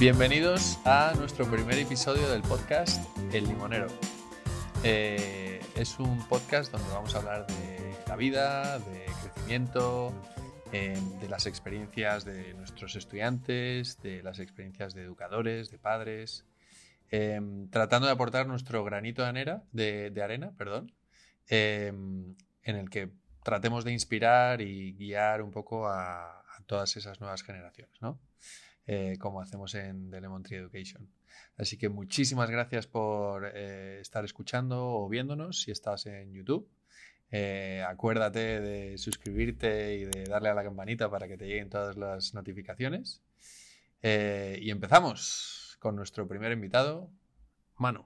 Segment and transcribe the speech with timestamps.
[0.00, 3.04] Bienvenidos a nuestro primer episodio del podcast
[3.34, 3.88] El Limonero.
[4.82, 10.14] Eh, es un podcast donde vamos a hablar de la vida, de crecimiento,
[10.72, 16.46] de las experiencias de nuestros estudiantes, de las experiencias de educadores, de padres,
[17.10, 17.38] eh,
[17.70, 20.94] tratando de aportar nuestro granito de arena, de, arena perdón,
[21.46, 23.10] en el que
[23.42, 28.18] tratemos de inspirar y guiar un poco a, a todas esas nuevas generaciones, ¿no?
[28.86, 31.08] Eh, como hacemos en The Lemon Tree Education.
[31.56, 36.68] Así que muchísimas gracias por eh, estar escuchando o viéndonos si estás en YouTube.
[37.30, 41.96] Eh, acuérdate de suscribirte y de darle a la campanita para que te lleguen todas
[41.96, 43.22] las notificaciones.
[44.02, 47.10] y empezamos con nuestro primer invitado,
[47.76, 48.04] Manu.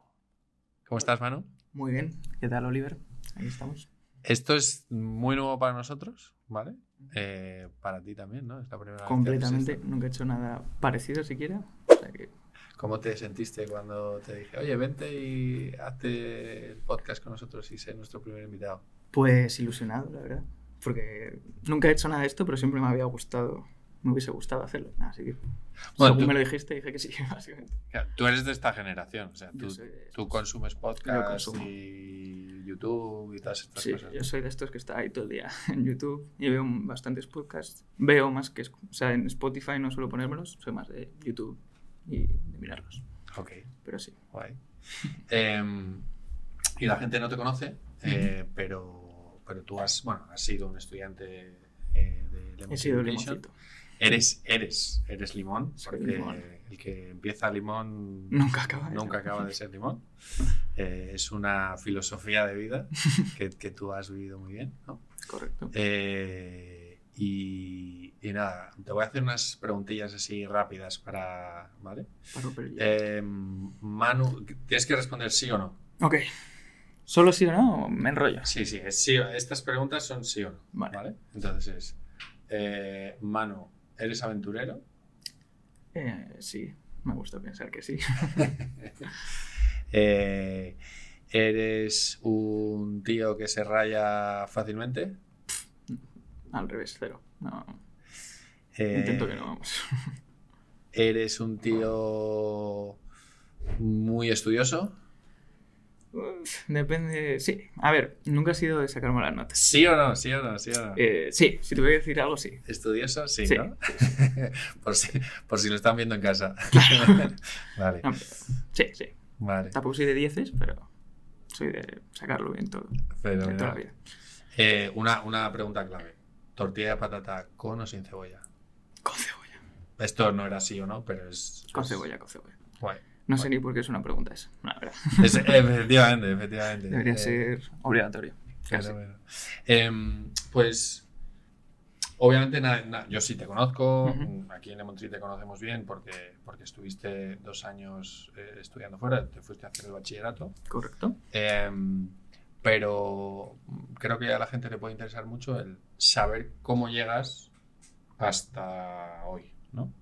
[0.88, 1.45] ¿Cómo estás, Manu?
[1.73, 2.20] Muy bien.
[2.41, 2.98] ¿Qué tal, Oliver?
[3.37, 3.88] Ahí estamos.
[4.23, 6.74] Esto es muy nuevo para nosotros, ¿vale?
[7.14, 8.60] Eh, para ti también, ¿no?
[8.60, 11.62] Es la primera Completamente, nunca he hecho nada parecido siquiera.
[12.76, 17.79] ¿Cómo te sentiste cuando te dije, oye, vente y hazte el podcast con nosotros y
[17.79, 18.82] sé nuestro primer invitado?
[19.10, 20.42] Pues ilusionado, la verdad.
[20.82, 23.64] Porque nunca he hecho nada de esto, pero siempre me había gustado,
[24.05, 24.93] me hubiese gustado hacerlo.
[24.99, 25.37] Así que,
[25.97, 27.73] según me lo dijiste, dije que sí, básicamente.
[28.15, 29.51] tú eres de esta generación, o sea,
[30.13, 34.99] tú, consumes podcast y YouTube y todas estas sí, Yo soy de estos que está
[34.99, 37.85] ahí todo el día en YouTube y veo bastantes podcasts.
[37.99, 41.59] Veo más que, o sea, en Spotify no suelo ponérmelos, soy más de YouTube
[42.07, 43.02] y de mirarlos.
[43.37, 43.52] Ok.
[43.85, 44.15] Pero sí.
[44.32, 44.55] Guay.
[45.30, 46.02] Em,
[46.79, 50.77] y la gente no te conoce, eh, pero, pero tú has, bueno, has sido un
[50.77, 51.57] estudiante
[51.95, 53.51] eh, de Lemon He sido limoncito.
[54.07, 56.23] Eres, eres, eres limón, porque
[56.71, 60.02] el que empieza limón nunca acaba, nunca acaba de ser limón.
[60.77, 62.88] Eh, es una filosofía de vida
[63.38, 65.00] que, que, tú has vivido muy bien, ¿no?
[65.27, 65.71] Correcto.
[65.72, 72.06] Eh, y, y, nada, te voy a hacer unas preguntillas así rápidas para, ¿vale?
[72.34, 75.77] Para eh, Manu, tienes que responder sí o no.
[76.00, 76.16] Ok.
[77.04, 77.88] ¿Solo sí o no?
[77.88, 78.44] me enrollo?
[78.44, 80.59] Sí, sí, sí, estas preguntas son sí o no.
[80.72, 80.97] Vale.
[80.97, 81.14] ¿vale?
[81.34, 81.97] Entonces
[82.48, 84.82] es, Manu, ¿eres aventurero?
[86.41, 86.75] sí,
[87.05, 87.99] me gusta pensar que sí.
[89.97, 90.77] Eh,
[91.31, 95.15] ¿Eres un tío que se raya fácilmente?
[96.50, 97.22] Al revés, cero.
[97.38, 97.65] No.
[98.77, 99.84] Intento que no, vamos.
[100.93, 102.99] ¿Eres un tío
[103.78, 104.97] muy estudioso?
[106.69, 107.41] Depende.
[107.41, 107.70] Sí.
[107.76, 109.58] A ver, nunca he sido de sacarme las notas.
[109.58, 110.16] ¿Sí o no?
[110.16, 110.58] ¿Sí o no?
[110.58, 110.94] ¿Sí o no?
[110.97, 112.60] Eh, sí, si te voy a decir algo, sí.
[112.66, 113.26] ¿Estudioso?
[113.28, 113.76] Sí, ¿no?
[114.82, 116.54] por, si, por si lo están viendo en casa.
[117.78, 118.02] vale.
[118.72, 119.06] sí, sí.
[119.38, 119.70] Vale.
[119.70, 120.91] Tampoco soy de dieces, pero
[121.47, 122.88] soy de sacarlo bien todo.
[123.22, 123.92] Pero, toda la vida.
[124.56, 126.14] Eh, una, una pregunta clave.
[126.54, 128.41] ¿Tortilla de patata con o sin cebolla?
[129.02, 129.60] Con cebolla.
[129.98, 131.66] Esto no era así o no, pero es...
[131.72, 132.56] Con cebolla, con cebolla.
[132.81, 132.98] Guay.
[133.26, 134.94] No sé ni por qué es una pregunta esa, la verdad.
[135.22, 136.88] efectivamente, efectivamente.
[136.88, 138.34] Debería eh, ser obligatorio.
[139.66, 141.06] Em, pues,
[142.18, 142.60] obviamente,
[143.08, 144.14] yo sí te conozco.
[144.50, 149.40] Aquí en Lemon te conocemos bien porque, porque estuviste dos años eh, estudiando fuera, te
[149.40, 150.52] fuiste a hacer el bachillerato.
[150.68, 151.16] Correcto.
[151.32, 152.08] Em,
[152.62, 153.56] pero
[153.98, 157.50] creo que a la gente le puede interesar mucho el saber cómo llegas
[158.18, 159.92] hasta hoy, ¿no?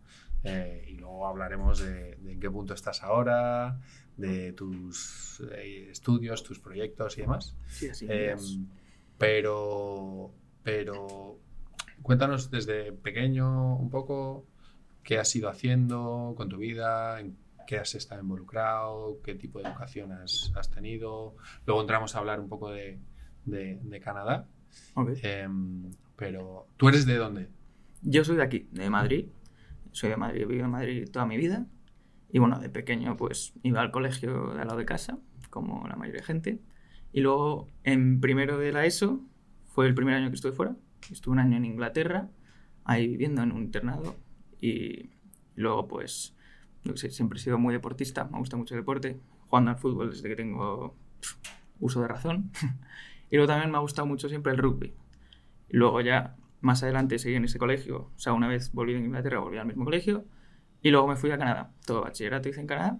[0.44, 3.78] Eh, y luego hablaremos de, en qué punto estás ahora,
[4.16, 7.54] de tus eh, estudios, tus proyectos y demás.
[7.68, 8.36] Sí, así eh,
[9.18, 10.32] pero,
[10.62, 11.38] pero
[12.02, 14.46] cuéntanos desde pequeño un poco
[15.04, 17.36] qué has ido haciendo con tu vida, en
[17.66, 21.36] qué has estado involucrado, qué tipo de educación has, has tenido.
[21.66, 22.98] Luego entramos a hablar un poco de,
[23.44, 24.48] de, Canadá.
[25.22, 27.48] Em, pero, ¿tú eres de dónde?
[28.02, 29.26] Yo soy de aquí, de Madrid
[29.92, 31.66] soy de Madrid, vivo en Madrid toda mi vida.
[32.30, 35.18] Y bueno, de pequeño pues iba al colegio de al lado de casa,
[35.50, 36.60] como la mayoría de gente.
[37.12, 39.20] Y luego en primero de la ESO
[39.66, 40.74] fue el primer año que estuve fuera.
[41.10, 42.30] Estuve un año en Inglaterra,
[42.84, 44.16] ahí viviendo en un internado.
[44.60, 45.10] Y
[45.56, 46.34] luego pues,
[46.84, 50.10] no sé, siempre he sido muy deportista, me gusta mucho el deporte, jugando al fútbol
[50.10, 50.96] desde que tengo
[51.80, 52.50] uso de razón.
[53.30, 54.94] y luego también me ha gustado mucho siempre el rugby.
[55.68, 59.00] Y luego ya más adelante seguí en ese colegio, o sea, una vez volví de
[59.00, 60.24] Inglaterra, volví al mismo colegio,
[60.80, 61.72] y luego me fui a Canadá.
[61.84, 62.98] Todo bachillerato hice en Canadá,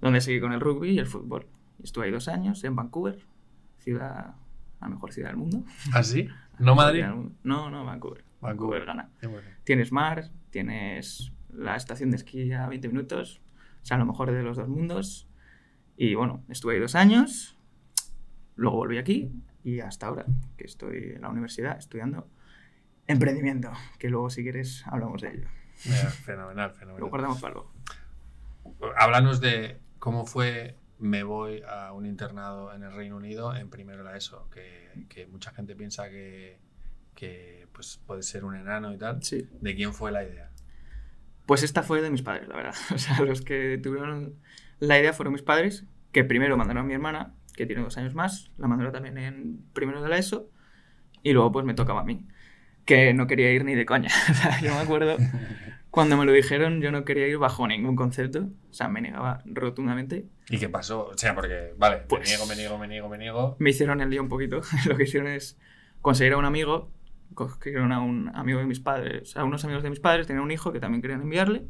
[0.00, 1.46] donde seguí con el rugby y el fútbol.
[1.82, 3.18] Estuve ahí dos años en Vancouver,
[3.78, 4.34] ciudad,
[4.80, 5.64] la mejor ciudad del mundo.
[5.92, 6.28] ¿Ah, sí?
[6.58, 7.04] ¿No Madrid?
[7.42, 8.24] No, no, Vancouver.
[8.40, 9.10] Vancouver, gana.
[9.64, 13.40] Tienes mar, tienes la estación de esquí a 20 minutos,
[13.82, 15.28] o sea, lo mejor de los dos mundos.
[15.96, 17.58] Y bueno, estuve ahí dos años,
[18.56, 19.30] luego volví aquí
[19.62, 22.28] y hasta ahora, que estoy en la universidad estudiando
[23.06, 25.48] emprendimiento, que luego si quieres hablamos de ello.
[26.24, 27.00] fenomenal, fenomenal.
[27.00, 27.72] Lo guardamos para luego.
[28.96, 34.02] háblanos de cómo fue me voy a un internado en el Reino Unido en primero
[34.02, 36.58] la ESO, que, que mucha gente piensa que,
[37.14, 39.22] que pues, puede ser un enano y tal.
[39.22, 39.48] Sí.
[39.60, 40.50] ¿De quién fue la idea?
[41.46, 42.74] Pues esta fue de mis padres, la verdad.
[42.94, 44.36] O sea, los que tuvieron
[44.78, 48.14] la idea fueron mis padres, que primero mandaron a mi hermana, que tiene dos años
[48.14, 50.50] más, la mandaron también en primero de la ESO,
[51.22, 52.26] y luego pues me tocaba a mí,
[52.84, 54.10] que no quería ir ni de coña.
[54.30, 55.16] O sea, yo me acuerdo,
[55.90, 59.42] cuando me lo dijeron, yo no quería ir bajo ningún concepto, o sea, me negaba
[59.46, 60.26] rotundamente.
[60.50, 61.06] ¿Y qué pasó?
[61.06, 63.56] O sea, porque, vale, Pues- me niego, me niego, me niego, me niego.
[63.58, 65.58] Me hicieron el lío un poquito, lo que hicieron es
[66.02, 66.90] conseguir a un amigo,
[67.34, 70.50] cogieron a un amigo de mis padres, a unos amigos de mis padres, tenían un
[70.50, 71.66] hijo que también querían enviarle,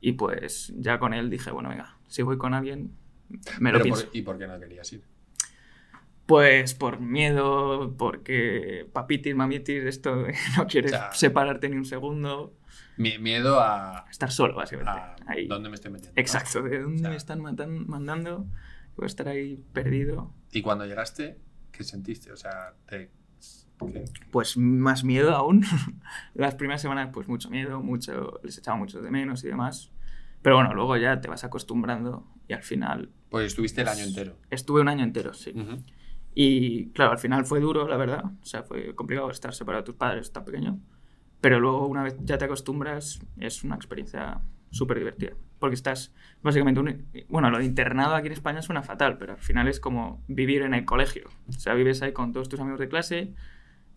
[0.00, 2.92] y pues ya con él dije, bueno, venga, si voy con alguien,
[3.60, 4.04] me lo pienso.
[4.06, 5.02] por- ¿Y por qué no querías ir?
[6.26, 11.84] Pues por miedo, porque papitis, mamitis, esto de no quieres O sea- separarte ni un
[11.84, 12.54] segundo,
[12.96, 14.90] Mi- miedo a, estar solo, básicamente.
[14.90, 15.46] a ahí.
[15.46, 16.14] dónde me estoy metiendo.
[16.16, 16.20] ¿no?
[16.20, 18.46] Exacto, de dónde O sea- me están matan- mandando,
[18.96, 20.32] voy a estar ahí perdido.
[20.52, 21.38] Y cuando llegaste,
[21.72, 22.32] ¿qué sentiste?
[22.32, 23.10] O sea, te...
[23.92, 24.04] ¿qué?
[24.30, 25.62] Pues más miedo aún.
[26.34, 29.90] Las primeras semanas, pues mucho miedo, mucho, les echaba mucho de menos y demás.
[30.40, 34.36] Pero bueno, luego ya te vas acostumbrando y al final Pues estuviste el año entero.
[34.50, 35.50] estuve un año entero, sí.
[35.54, 35.82] Ujú.
[36.34, 38.24] Y claro, al final fue duro, la verdad.
[38.42, 40.78] O sea, fue complicado estar separado de tus padres tan pequeño.
[41.40, 44.40] Pero luego, una vez ya te acostumbras, es una experiencia
[44.70, 45.32] súper divertida.
[45.58, 49.38] Porque estás, básicamente, un- bueno, lo de internado aquí en España suena fatal, pero al
[49.38, 51.28] final es como vivir en el colegio.
[51.48, 53.34] O sea, vives ahí con todos tus amigos de clase,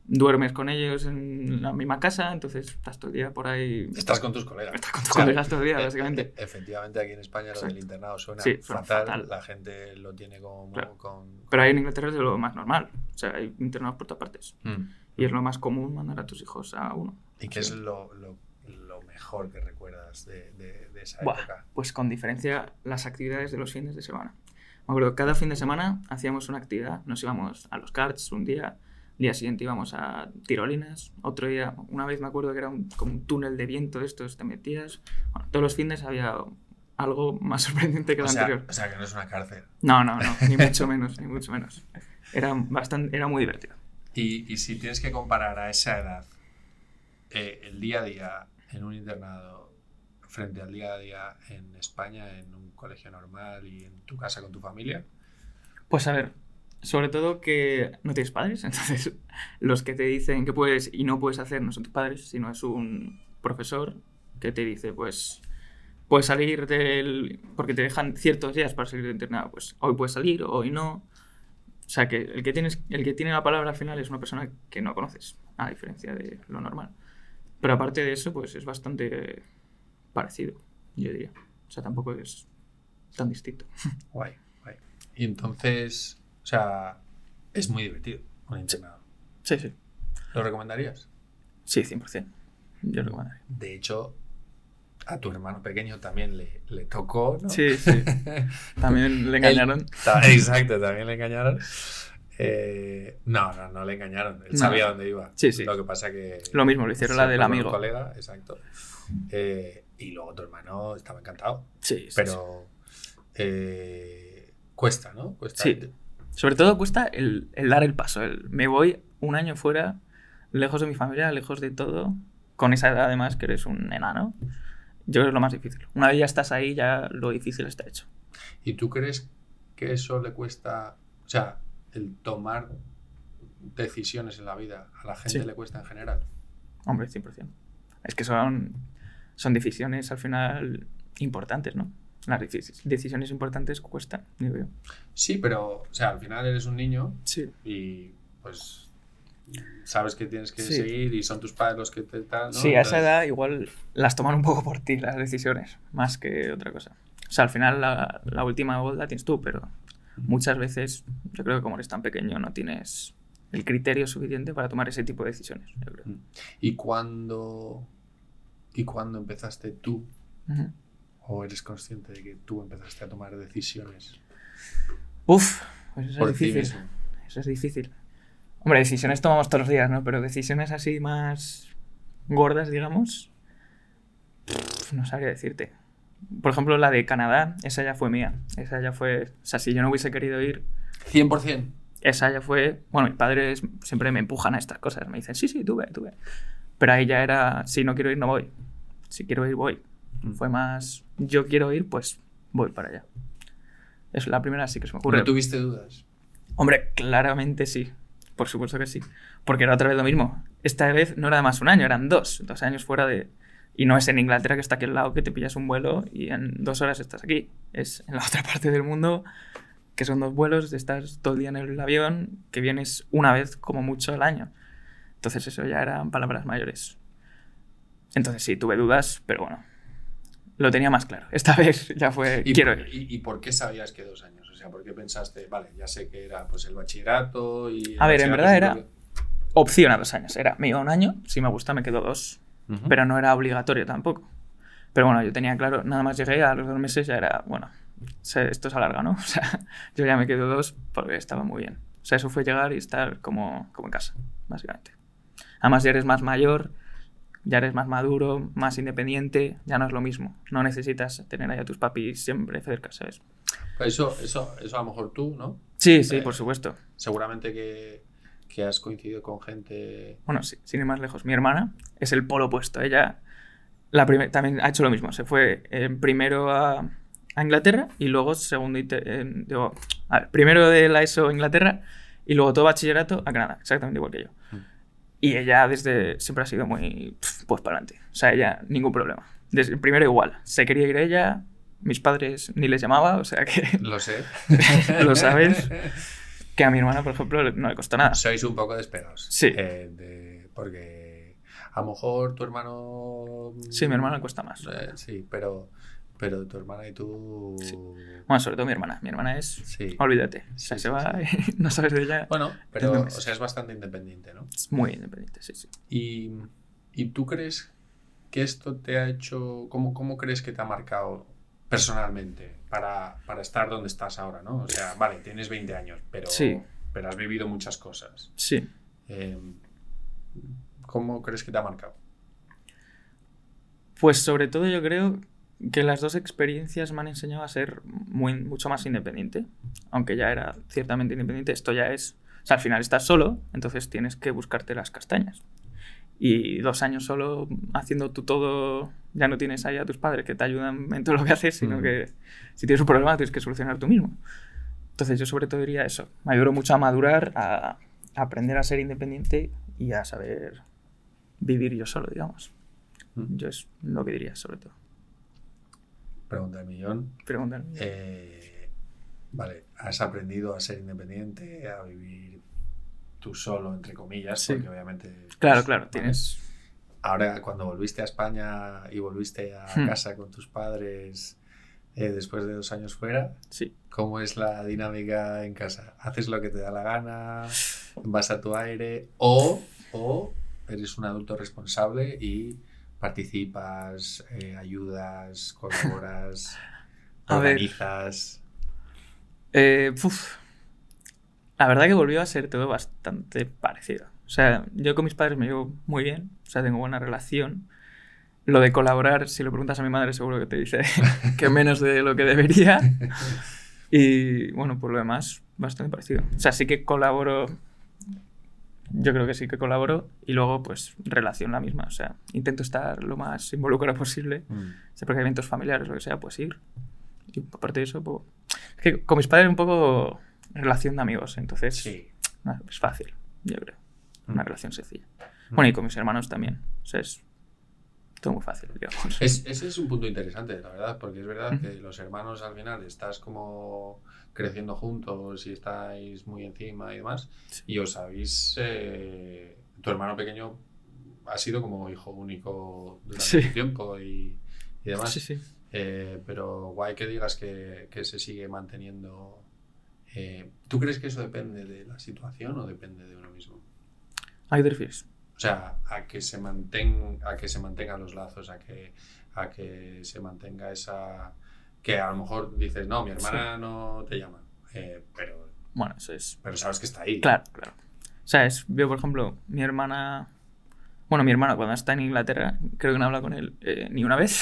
[0.08, 3.90] duermes con ellos en la misma casa, entonces estás todo el día por ahí.
[3.96, 4.74] Estás con tus colegas.
[4.76, 6.34] Estás con tus O sea, colegas todo el día, e- básicamente.
[6.36, 7.74] e- Efectivamente, aquí en España lo Exacto.
[7.76, 9.06] del internado suena, Sí, suena fatal.
[9.06, 9.28] fatal.
[9.30, 10.96] La gente lo tiene como Claro.
[10.98, 11.42] con...
[11.50, 12.90] Pero ahí en Inglaterra es de lo más normal.
[13.14, 14.56] O sea, hay internados por todas partes.
[14.64, 14.84] Mm.
[15.18, 17.16] Y es lo más común mandar a tus hijos a uno.
[17.40, 18.38] ¿Y qué es lo, lo-
[18.68, 21.66] lo mejor que recuerdas de, de- de esa Buah, época?
[21.74, 24.34] pues con diferencia las actividades de los fines de semana.
[24.88, 27.02] Me acuerdo, cada fin de semana hacíamos una actividad.
[27.06, 28.78] Nos íbamos a los karts un día,
[29.18, 33.14] día siguiente íbamos a tirolinas, otro día, una vez me acuerdo que era un, como
[33.14, 35.02] un túnel de viento estos, te metías.
[35.32, 36.36] Bueno, todos los fines había
[36.98, 38.66] algo más sorprendente que O lo sea, anterior.
[38.70, 39.64] o sea, que no es una cárcel.
[39.82, 41.84] No, no, no, ni mucho menos, ni mucho menos.
[42.34, 43.76] Era, bastante, era muy divertido.
[44.14, 46.26] Y, y si tienes que comparar a esa edad
[47.30, 49.74] eh, el día a día en un internado
[50.28, 54.42] frente al día a día en España, en un colegio normal y en tu casa
[54.42, 55.04] con tu familia,
[55.88, 56.34] Pues a ver,
[56.82, 59.16] sobre todo que no tienes padres, entonces
[59.60, 62.52] los que te dicen que puedes y no puedes hacer no son tus padres, sino
[62.52, 63.96] es un profesor
[64.40, 65.42] que te dice, pues,
[66.08, 67.40] puedes salir del...
[67.56, 71.04] porque te dejan ciertos días para salir de internado, pues hoy puedes salir, hoy no.
[71.86, 74.20] O sea que el que, tienes, el que tiene la palabra al final es una
[74.20, 76.92] persona que no conoces, a diferencia de lo normal.
[77.62, 79.42] Pero aparte de eso, pues es bastante
[80.14, 80.62] parecido,
[80.96, 81.32] yo diría.
[81.68, 82.48] O sea, tampoco es
[83.16, 83.66] tan distinto.
[84.12, 84.76] guay, guay.
[85.16, 86.98] Y entonces, o sea,
[87.54, 89.00] es muy divertido un internado.
[89.44, 89.74] Sí, sí.
[90.34, 91.10] ¿Lo recomendarías?
[91.66, 92.26] Sí, 100%.
[92.84, 93.42] Yo lo recomendaría.
[93.50, 94.16] De hecho,
[95.08, 97.50] a tu hermano pequeño también le, le tocó, ¿no?
[97.50, 98.02] Sí, sí.
[98.80, 99.80] También le engañaron.
[100.24, 101.60] Él- exacto, también le engañaron.
[102.40, 104.42] Eh, no, no, no le engañaron.
[104.46, 104.58] Él No.
[104.58, 105.34] sabía dónde iba.
[105.36, 105.66] Sí, sí.
[105.66, 106.42] Lo que pasa que.
[106.54, 107.72] Lo mismo, lo hicieron la del amigo.
[107.72, 108.58] colega, exacto.
[109.32, 111.66] Eh, y luego tu hermano estaba encantado.
[111.82, 112.68] Sí, sí, Pero.
[113.36, 115.34] eh, cuesta, ¿no?
[115.34, 115.64] Cuesta.
[115.64, 115.92] Sí.
[116.38, 118.22] Sobre todo cuesta el, el dar el paso.
[118.22, 120.00] El, me voy un año fuera,
[120.52, 122.16] lejos de mi familia, lejos de todo,
[122.56, 124.36] con esa edad además que eres un enano.
[125.08, 125.82] Yo creo que es lo más difícil.
[125.96, 128.06] Una vez ya estás ahí, ya lo difícil está hecho.
[128.64, 129.32] ¿Y tú crees
[129.76, 130.98] que eso le cuesta.
[131.26, 131.58] O sea,
[131.94, 132.70] el tomar
[133.76, 135.46] decisiones en la vida a la gente Sí.
[135.46, 136.20] le cuesta en general?
[136.86, 137.48] Hombre, 100%.
[138.04, 138.76] Es que son,
[139.36, 140.86] son decisiones al final
[141.20, 141.92] importantes, ¿no?
[142.28, 144.66] Las decis- decisiones importantes cuestan, digo yo.
[145.14, 147.50] Sí, pero, o sea, al final eres un niño Sí.
[147.64, 148.12] y
[148.44, 148.84] pues
[149.86, 150.74] sabes que tienes que Sí.
[150.74, 152.52] seguir y son tus padres los que te ¿no?
[152.52, 156.52] Sí, a esa edad igual las toman un poco por ti las decisiones, más que
[156.52, 156.92] otra cosa.
[157.30, 159.68] O sea, al final la, la última voz la tienes tú, pero
[160.18, 163.14] muchas veces yo creo que como eres tan pequeño no tienes
[163.54, 165.70] el criterio suficiente para tomar ese tipo de decisiones.
[165.86, 166.06] yo creo.
[166.60, 167.88] ¿Y cuándo,
[168.74, 170.06] ¿Y cuándo empezaste tú.
[171.28, 174.20] O eres consciente de que tú empezaste a tomar decisiones
[175.26, 175.62] Uf,
[175.94, 176.62] pues eso por es difícil.
[176.62, 176.80] mismo?
[177.28, 177.92] Eso es difícil.
[178.60, 180.04] Hombre, decisiones tomamos todos los días, ¿no?
[180.04, 181.70] Pero decisiones así más
[182.28, 183.32] gordas, digamos,
[184.46, 185.74] pff, no sabría decirte.
[186.42, 188.40] Por ejemplo, la de Canadá, esa ya fue mía.
[188.56, 189.34] Esa ya fue...
[189.44, 190.64] O sea, si yo no hubiese querido ir,
[191.12, 191.72] 100%.
[192.02, 192.82] esa ya fue...
[192.92, 195.08] Bueno, mis padres siempre me empujan a estas cosas.
[195.10, 196.14] Me dicen, sí, sí, tú ve, tú ve.
[196.78, 198.50] Pero ahí ya era, si no quiero ir, no voy.
[199.10, 199.80] Si quiero ir, voy.
[200.24, 200.32] Mm.
[200.34, 202.20] Fue más yo quiero ir, pues
[202.52, 203.06] voy para allá.
[204.14, 205.20] Es la primera sí que se me ocurre.
[205.20, 206.06] ¿No tuviste dudas?
[206.56, 207.92] Hombre, claramente sí.
[208.36, 209.00] Por supuesto que sí.
[209.46, 210.44] Porque era otra vez lo mismo.
[210.64, 212.42] Esta vez no era más un año, eran dos.
[212.46, 213.30] Dos años fuera de...
[213.76, 216.06] Y no es en Inglaterra que está aquí al lado que te pillas un vuelo
[216.12, 217.50] y en dos horas estás aquí.
[217.74, 219.24] Es en la otra parte del mundo
[219.98, 223.58] que son dos vuelos, estás todo el día en el avión, que vienes una vez
[223.58, 224.52] como mucho al año.
[225.16, 227.00] Entonces eso ya eran palabras mayores.
[228.14, 229.64] Entonces sí, tuve dudas, pero bueno,
[230.58, 231.28] lo tenía más claro.
[231.32, 232.96] Esta vez ya fue, ¿Y quiero por, ir.
[233.12, 234.50] y, y por qué sabías que dos años?
[234.52, 237.82] O sea, ¿por qué pensaste, vale, ya sé que era pues el bachillerato y...
[237.94, 238.88] el A ver, en bachillerato verdad era poco-
[239.54, 240.36] opción a dos años.
[240.36, 242.40] Era, me iba un año, si me gusta me quedo dos.
[242.70, 242.88] Ujú.
[242.90, 244.30] Pero no era obligatorio tampoco.
[244.94, 247.70] Pero bueno, yo tenía claro, nada más llegué a los dos meses ya era, bueno,
[248.22, 249.12] se- esto se alarga, ¿no?
[249.18, 249.60] O sea,
[249.96, 251.78] yo ya me quedo dos porque estaba muy bien.
[252.02, 254.16] O sea, eso fue llegar y estar como, como en casa,
[254.48, 254.92] básicamente.
[255.60, 256.72] Además, ya eres más mayor,
[257.48, 260.36] ya eres más maduro, más independiente, ya no es lo mismo.
[260.52, 263.22] No necesitas tener ahí a tus papis siempre cerca, ¿sabes?
[263.80, 265.58] Eso, eso, eso a lo mejor tú, ¿no?
[265.78, 266.76] Sí, sí, Eh, por supuesto.
[266.96, 268.04] Seguramente que,
[268.50, 270.18] que has coincidido con gente...
[270.26, 272.82] Bueno, sí, sin ir más lejos, mi hermana es el polo opuesto.
[272.82, 273.20] Ella
[273.92, 275.12] la también ha hecho lo mismo.
[275.12, 276.90] Se fue eh, primero a,
[277.36, 278.80] a Inglaterra y luego segundo...
[278.80, 279.74] y te- en- digo,
[280.10, 281.82] a ver, primero de la ESO a Inglaterra
[282.26, 284.30] y luego todo bachillerato a Canadá, exactamente igual que yo.
[285.20, 288.00] Y ella desde siempre ha sido muy pues para adelante.
[288.12, 289.26] O sea, ella ningún problema.
[289.52, 290.40] Desde el primero igual.
[290.44, 291.44] Se quería ir ella,
[291.82, 294.24] mis padres ni les llamaba, o sea que Lo sé.
[295.04, 295.70] Lo sabes.
[296.56, 298.14] que a mi hermana, por ejemplo, no le costó nada.
[298.16, 299.28] Sois un poco desesperados.
[299.30, 299.48] Sí.
[299.56, 301.38] Eh, de- porque
[301.74, 303.54] a lo mejor tu hermano...
[303.70, 304.66] Sí, mi hermana le cuesta más.
[304.66, 305.70] Eh, sí, pero,
[306.18, 307.56] pero tu hermana y tú...
[307.62, 307.76] Sí.
[307.76, 309.00] Bueno, sobre todo mi hermana.
[309.02, 309.48] Mi hermana es.
[309.48, 309.96] Sí.
[310.00, 310.44] Olvídate.
[310.56, 312.28] O sea, sí, se va y no sabes de ella.
[312.30, 314.48] Bueno, pero o sea, es bastante independiente, ¿no?
[314.54, 315.70] Es muy independiente, sí, sí.
[315.90, 316.32] ¿Y,
[316.94, 317.72] y tú crees
[318.32, 319.68] que esto te ha hecho...
[319.70, 321.28] ¿Cómo, cómo crees que te ha marcado
[321.70, 324.64] personalmente para, para estar donde estás ahora, ¿no?
[324.64, 326.62] O sea, vale, tienes 20 años, pero, Sí.
[326.94, 328.32] pero has vivido muchas cosas.
[328.36, 328.68] Sí.
[329.10, 329.38] Eh,
[330.82, 331.96] ¿Cómo crees que te ha marcado?
[334.00, 335.20] Pues sobre todo yo creo
[335.72, 339.46] que las dos experiencias me han enseñado a ser muy, mucho más independiente.
[339.92, 342.18] Aunque ya era ciertamente independiente, esto ya es...
[342.44, 345.44] O sea, al final estás solo, entonces tienes que buscarte las castañas.
[346.20, 350.34] Y dos años solo haciendo tú todo, ya no tienes ahí a tus padres que
[350.36, 351.84] te ayudan en todo lo que haces, sino Mm.
[351.84, 352.06] que
[352.56, 354.16] si tienes un problema tienes que solucionar tú mismo.
[354.92, 356.08] Entonces yo sobre todo diría eso.
[356.24, 357.78] Me ayudó mucho a madurar, a,
[358.16, 360.62] a aprender a ser independiente y a saber
[361.40, 362.52] vivir yo solo, digamos.
[363.16, 363.36] Mm.
[363.36, 364.74] Yo es lo que diría sobre todo.
[366.28, 367.14] Pregunta del millón.
[367.26, 367.66] Pregúntame.
[367.80, 368.70] Eh,
[369.32, 372.42] vale, has aprendido a ser independiente, a vivir
[373.20, 374.54] tú solo, entre comillas, Sí.
[374.54, 375.28] porque obviamente...
[375.40, 376.40] Claro, pues, claro, tienes...
[377.02, 379.88] Ahora, cuando volviste a España y volviste a Hmm.
[379.88, 381.38] casa con tus padres
[381.96, 383.76] eh, después de dos años fuera, Sí.
[383.90, 385.96] ¿cómo es la dinámica en casa?
[386.00, 387.48] ¿Haces lo que te da la gana?
[388.04, 389.10] ¿Vas a tu aire?
[389.18, 389.62] ¿O,
[389.94, 390.34] o
[390.68, 392.60] eres un adulto responsable y
[393.00, 396.58] participas, eh, ayudas, colaboras,
[397.28, 397.54] A ver.
[397.54, 398.42] organizas?
[399.54, 399.94] Eh.
[401.58, 404.06] La verdad que volvió a ser todo bastante parecido.
[404.26, 407.68] O sea, yo con mis padres me llevo muy bien, o sea, tengo buena relación.
[408.46, 410.82] Lo de colaborar, si lo preguntas a mi madre, seguro que te dice
[411.38, 412.80] que menos de lo que debería.
[413.90, 416.22] Y bueno, por lo demás, bastante parecido.
[416.36, 417.46] O sea, sí que colaboro.
[418.92, 420.10] Yo creo que sí que colaboro.
[420.26, 421.84] Y luego, pues, relación la misma.
[421.88, 424.44] O sea, intento estar lo más involucrado posible.
[424.48, 424.62] Mm.
[424.94, 426.58] Siempre que hay eventos familiares, lo que sea, pues ir.
[427.34, 428.22] Y aparte de eso, pues...
[428.78, 430.20] Es que con mis padres un poco
[430.54, 432.08] relación de amigos, entonces Sí.
[432.44, 433.14] no, es fácil,
[433.44, 433.76] yo creo.
[434.28, 434.46] Una Mm.
[434.46, 435.06] relación sencilla.
[435.52, 435.56] Mm.
[435.56, 436.62] Bueno, y con mis hermanos también.
[436.84, 437.24] O sea, es
[438.22, 439.22] todo muy fácil, digamos.
[439.22, 442.56] Es- ese es un punto interesante, la verdad, porque es verdad que los hermanos al
[442.56, 444.02] final estás como
[444.34, 447.64] creciendo juntos y estáis muy encima y demás, Sí.
[447.68, 448.56] y os habéis...
[448.58, 450.58] eh, tu hermano pequeño
[451.26, 453.38] ha sido como hijo único durante Sí.
[453.48, 454.38] un tiempo y,
[454.84, 455.40] y demás, Sí, sí.
[455.72, 459.44] Eh, pero guay que digas que, que se sigue manteniendo...
[460.16, 463.60] eh, ¿Tú crees que eso depende de la situación o depende de uno mismo?
[464.50, 465.06] ¿A qué te refieres?
[465.38, 468.92] O sea, a que se manten, a que se mantengan los lazos, a que,
[469.36, 471.32] a que se mantenga esa
[471.84, 474.40] que a lo mejor dices, no, mi hermana no te llama,
[474.74, 476.38] eh, pero, Bueno, eso es...
[476.44, 477.22] pero sabes que está ahí.
[477.22, 477.72] Claro, claro.
[477.72, 478.66] O sea, es...
[478.68, 480.28] Veo, por ejemplo, mi hermana...
[481.08, 484.04] Bueno, mi hermano cuando está en Inglaterra, creo que no habla con él eh, ni
[484.04, 484.42] una vez.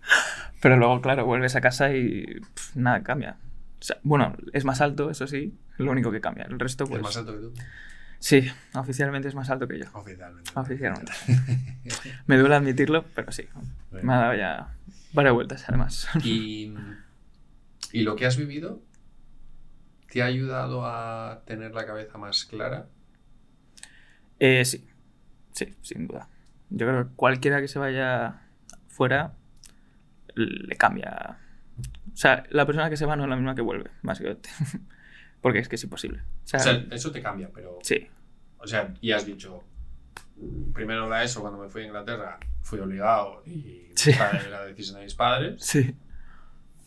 [0.62, 3.36] Pero luego, claro, vuelves a casa y pf, nada cambia.
[3.78, 6.44] O sea, bueno, es más alto, eso sí, lo único que cambia.
[6.44, 7.02] El resto, ¿Es pues...
[7.02, 7.52] más alto que tú?
[8.20, 9.86] Sí, oficialmente es más alto que yo.
[9.94, 10.52] Oficialmente.
[10.54, 11.12] Oficialmente.
[12.26, 13.48] Me duele admitirlo, pero sí.
[13.90, 14.06] Bueno.
[14.06, 14.74] Me ha dado ya
[15.12, 16.08] Varias vueltas, además.
[16.22, 16.74] Y,
[17.92, 18.82] y lo que has vivido
[20.10, 22.86] te ha ayudado a tener la cabeza más clara.
[24.38, 24.88] Eh, sí,
[25.52, 26.28] sí, sin duda.
[26.70, 28.42] Yo creo que cualquiera que se vaya
[28.88, 29.34] fuera
[30.34, 31.38] le cambia.
[32.12, 34.50] O sea, la persona que se va no es la misma que vuelve, básicamente.
[35.40, 36.20] Porque es que es imposible.
[36.44, 37.78] O sea, O sea, eso te cambia, pero.
[37.82, 38.06] sí,
[38.58, 39.62] O sea, y has dicho.
[40.72, 44.12] Primero la ESO, cuando me fui a Inglaterra, fui obligado y Sí.
[44.50, 45.62] la decisión de mis padres.
[45.62, 45.94] sí,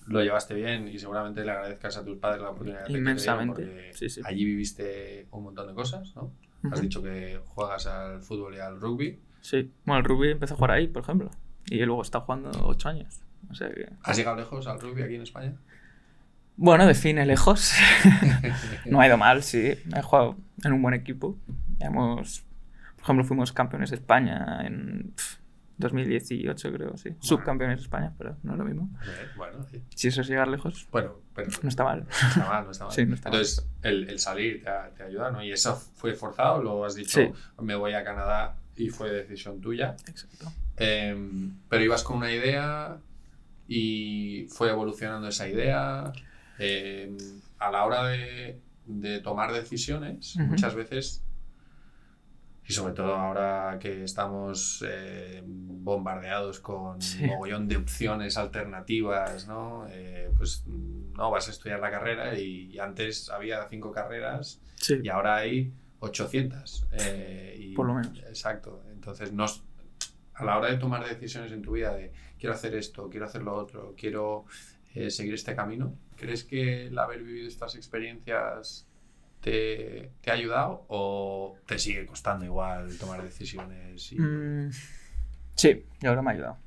[0.07, 3.07] Lo llevaste bien y seguramente le agradezcas a tus padres la oportunidad que te dieron
[3.09, 4.21] Inmensamente, porque sí, sí.
[4.25, 6.33] allí viviste un montón de cosas, ¿no?
[6.65, 6.81] Has Ujú.
[6.81, 9.19] dicho que juegas al fútbol y al rugby.
[9.41, 9.71] sí.
[9.85, 11.29] Bueno, el rugby empezó a jugar ahí, por ejemplo.
[11.67, 13.21] Y luego está jugando ocho años.
[13.49, 13.87] O sea que...
[14.03, 15.53] ¿Has llegado lejos al rugby aquí en España?
[16.55, 17.73] Bueno, define lejos.
[18.85, 19.59] no ha ido mal, sí.
[19.95, 21.37] He jugado en un buen equipo.
[21.79, 22.43] Hemos,
[22.95, 25.37] por ejemplo, fuimos campeones de España en pf,
[25.77, 27.09] 2018, creo, sí.
[27.19, 28.89] Subcampeones de España, pero no es lo mismo.
[29.35, 29.81] Bueno, sí.
[29.95, 32.05] Si eso es llegar lejos, Bueno, pero no está mal.
[32.05, 32.93] no está mal, no está mal.
[32.93, 33.39] Sí, no está mal.
[33.39, 34.63] Entonces, el, el salir
[34.95, 35.43] te, ayuda, ¿no?
[35.43, 37.31] Y eso fue forzado, luego has dicho, Sí.
[37.61, 39.95] me voy a Canadá y fue decisión tuya.
[40.07, 40.51] Exacto.
[40.77, 42.97] Em, pero ibas con una idea
[43.67, 46.11] y fue evolucionando esa idea.
[46.65, 47.17] Em,
[47.59, 51.23] a la hora de, de tomar decisiones, muchas veces,
[52.65, 57.23] y sobre todo ahora que estamos eh, bombardeados con Sí.
[57.23, 59.85] un mogollón de opciones alternativas, ¿no?
[59.89, 64.99] Eh, pues no, vas a estudiar la carrera y, y antes había cinco carreras Sí.
[65.03, 66.87] y ahora hay 800.
[66.93, 68.17] eh, y- Por lo menos.
[68.19, 68.81] Exacto.
[68.93, 69.63] Entonces, nos,
[70.33, 73.41] a la hora de tomar decisiones en tu vida de quiero hacer esto, quiero hacer
[73.43, 74.45] lo otro, quiero
[74.95, 75.93] eh, seguir este camino,
[76.23, 78.87] ¿crees que el haber vivido estas experiencias
[79.41, 84.11] te, te ha ayudado o te sigue costando igual tomar decisiones?
[84.13, 84.19] Y...
[84.19, 84.71] Mm,
[85.55, 86.57] sí, que me ha ayudado.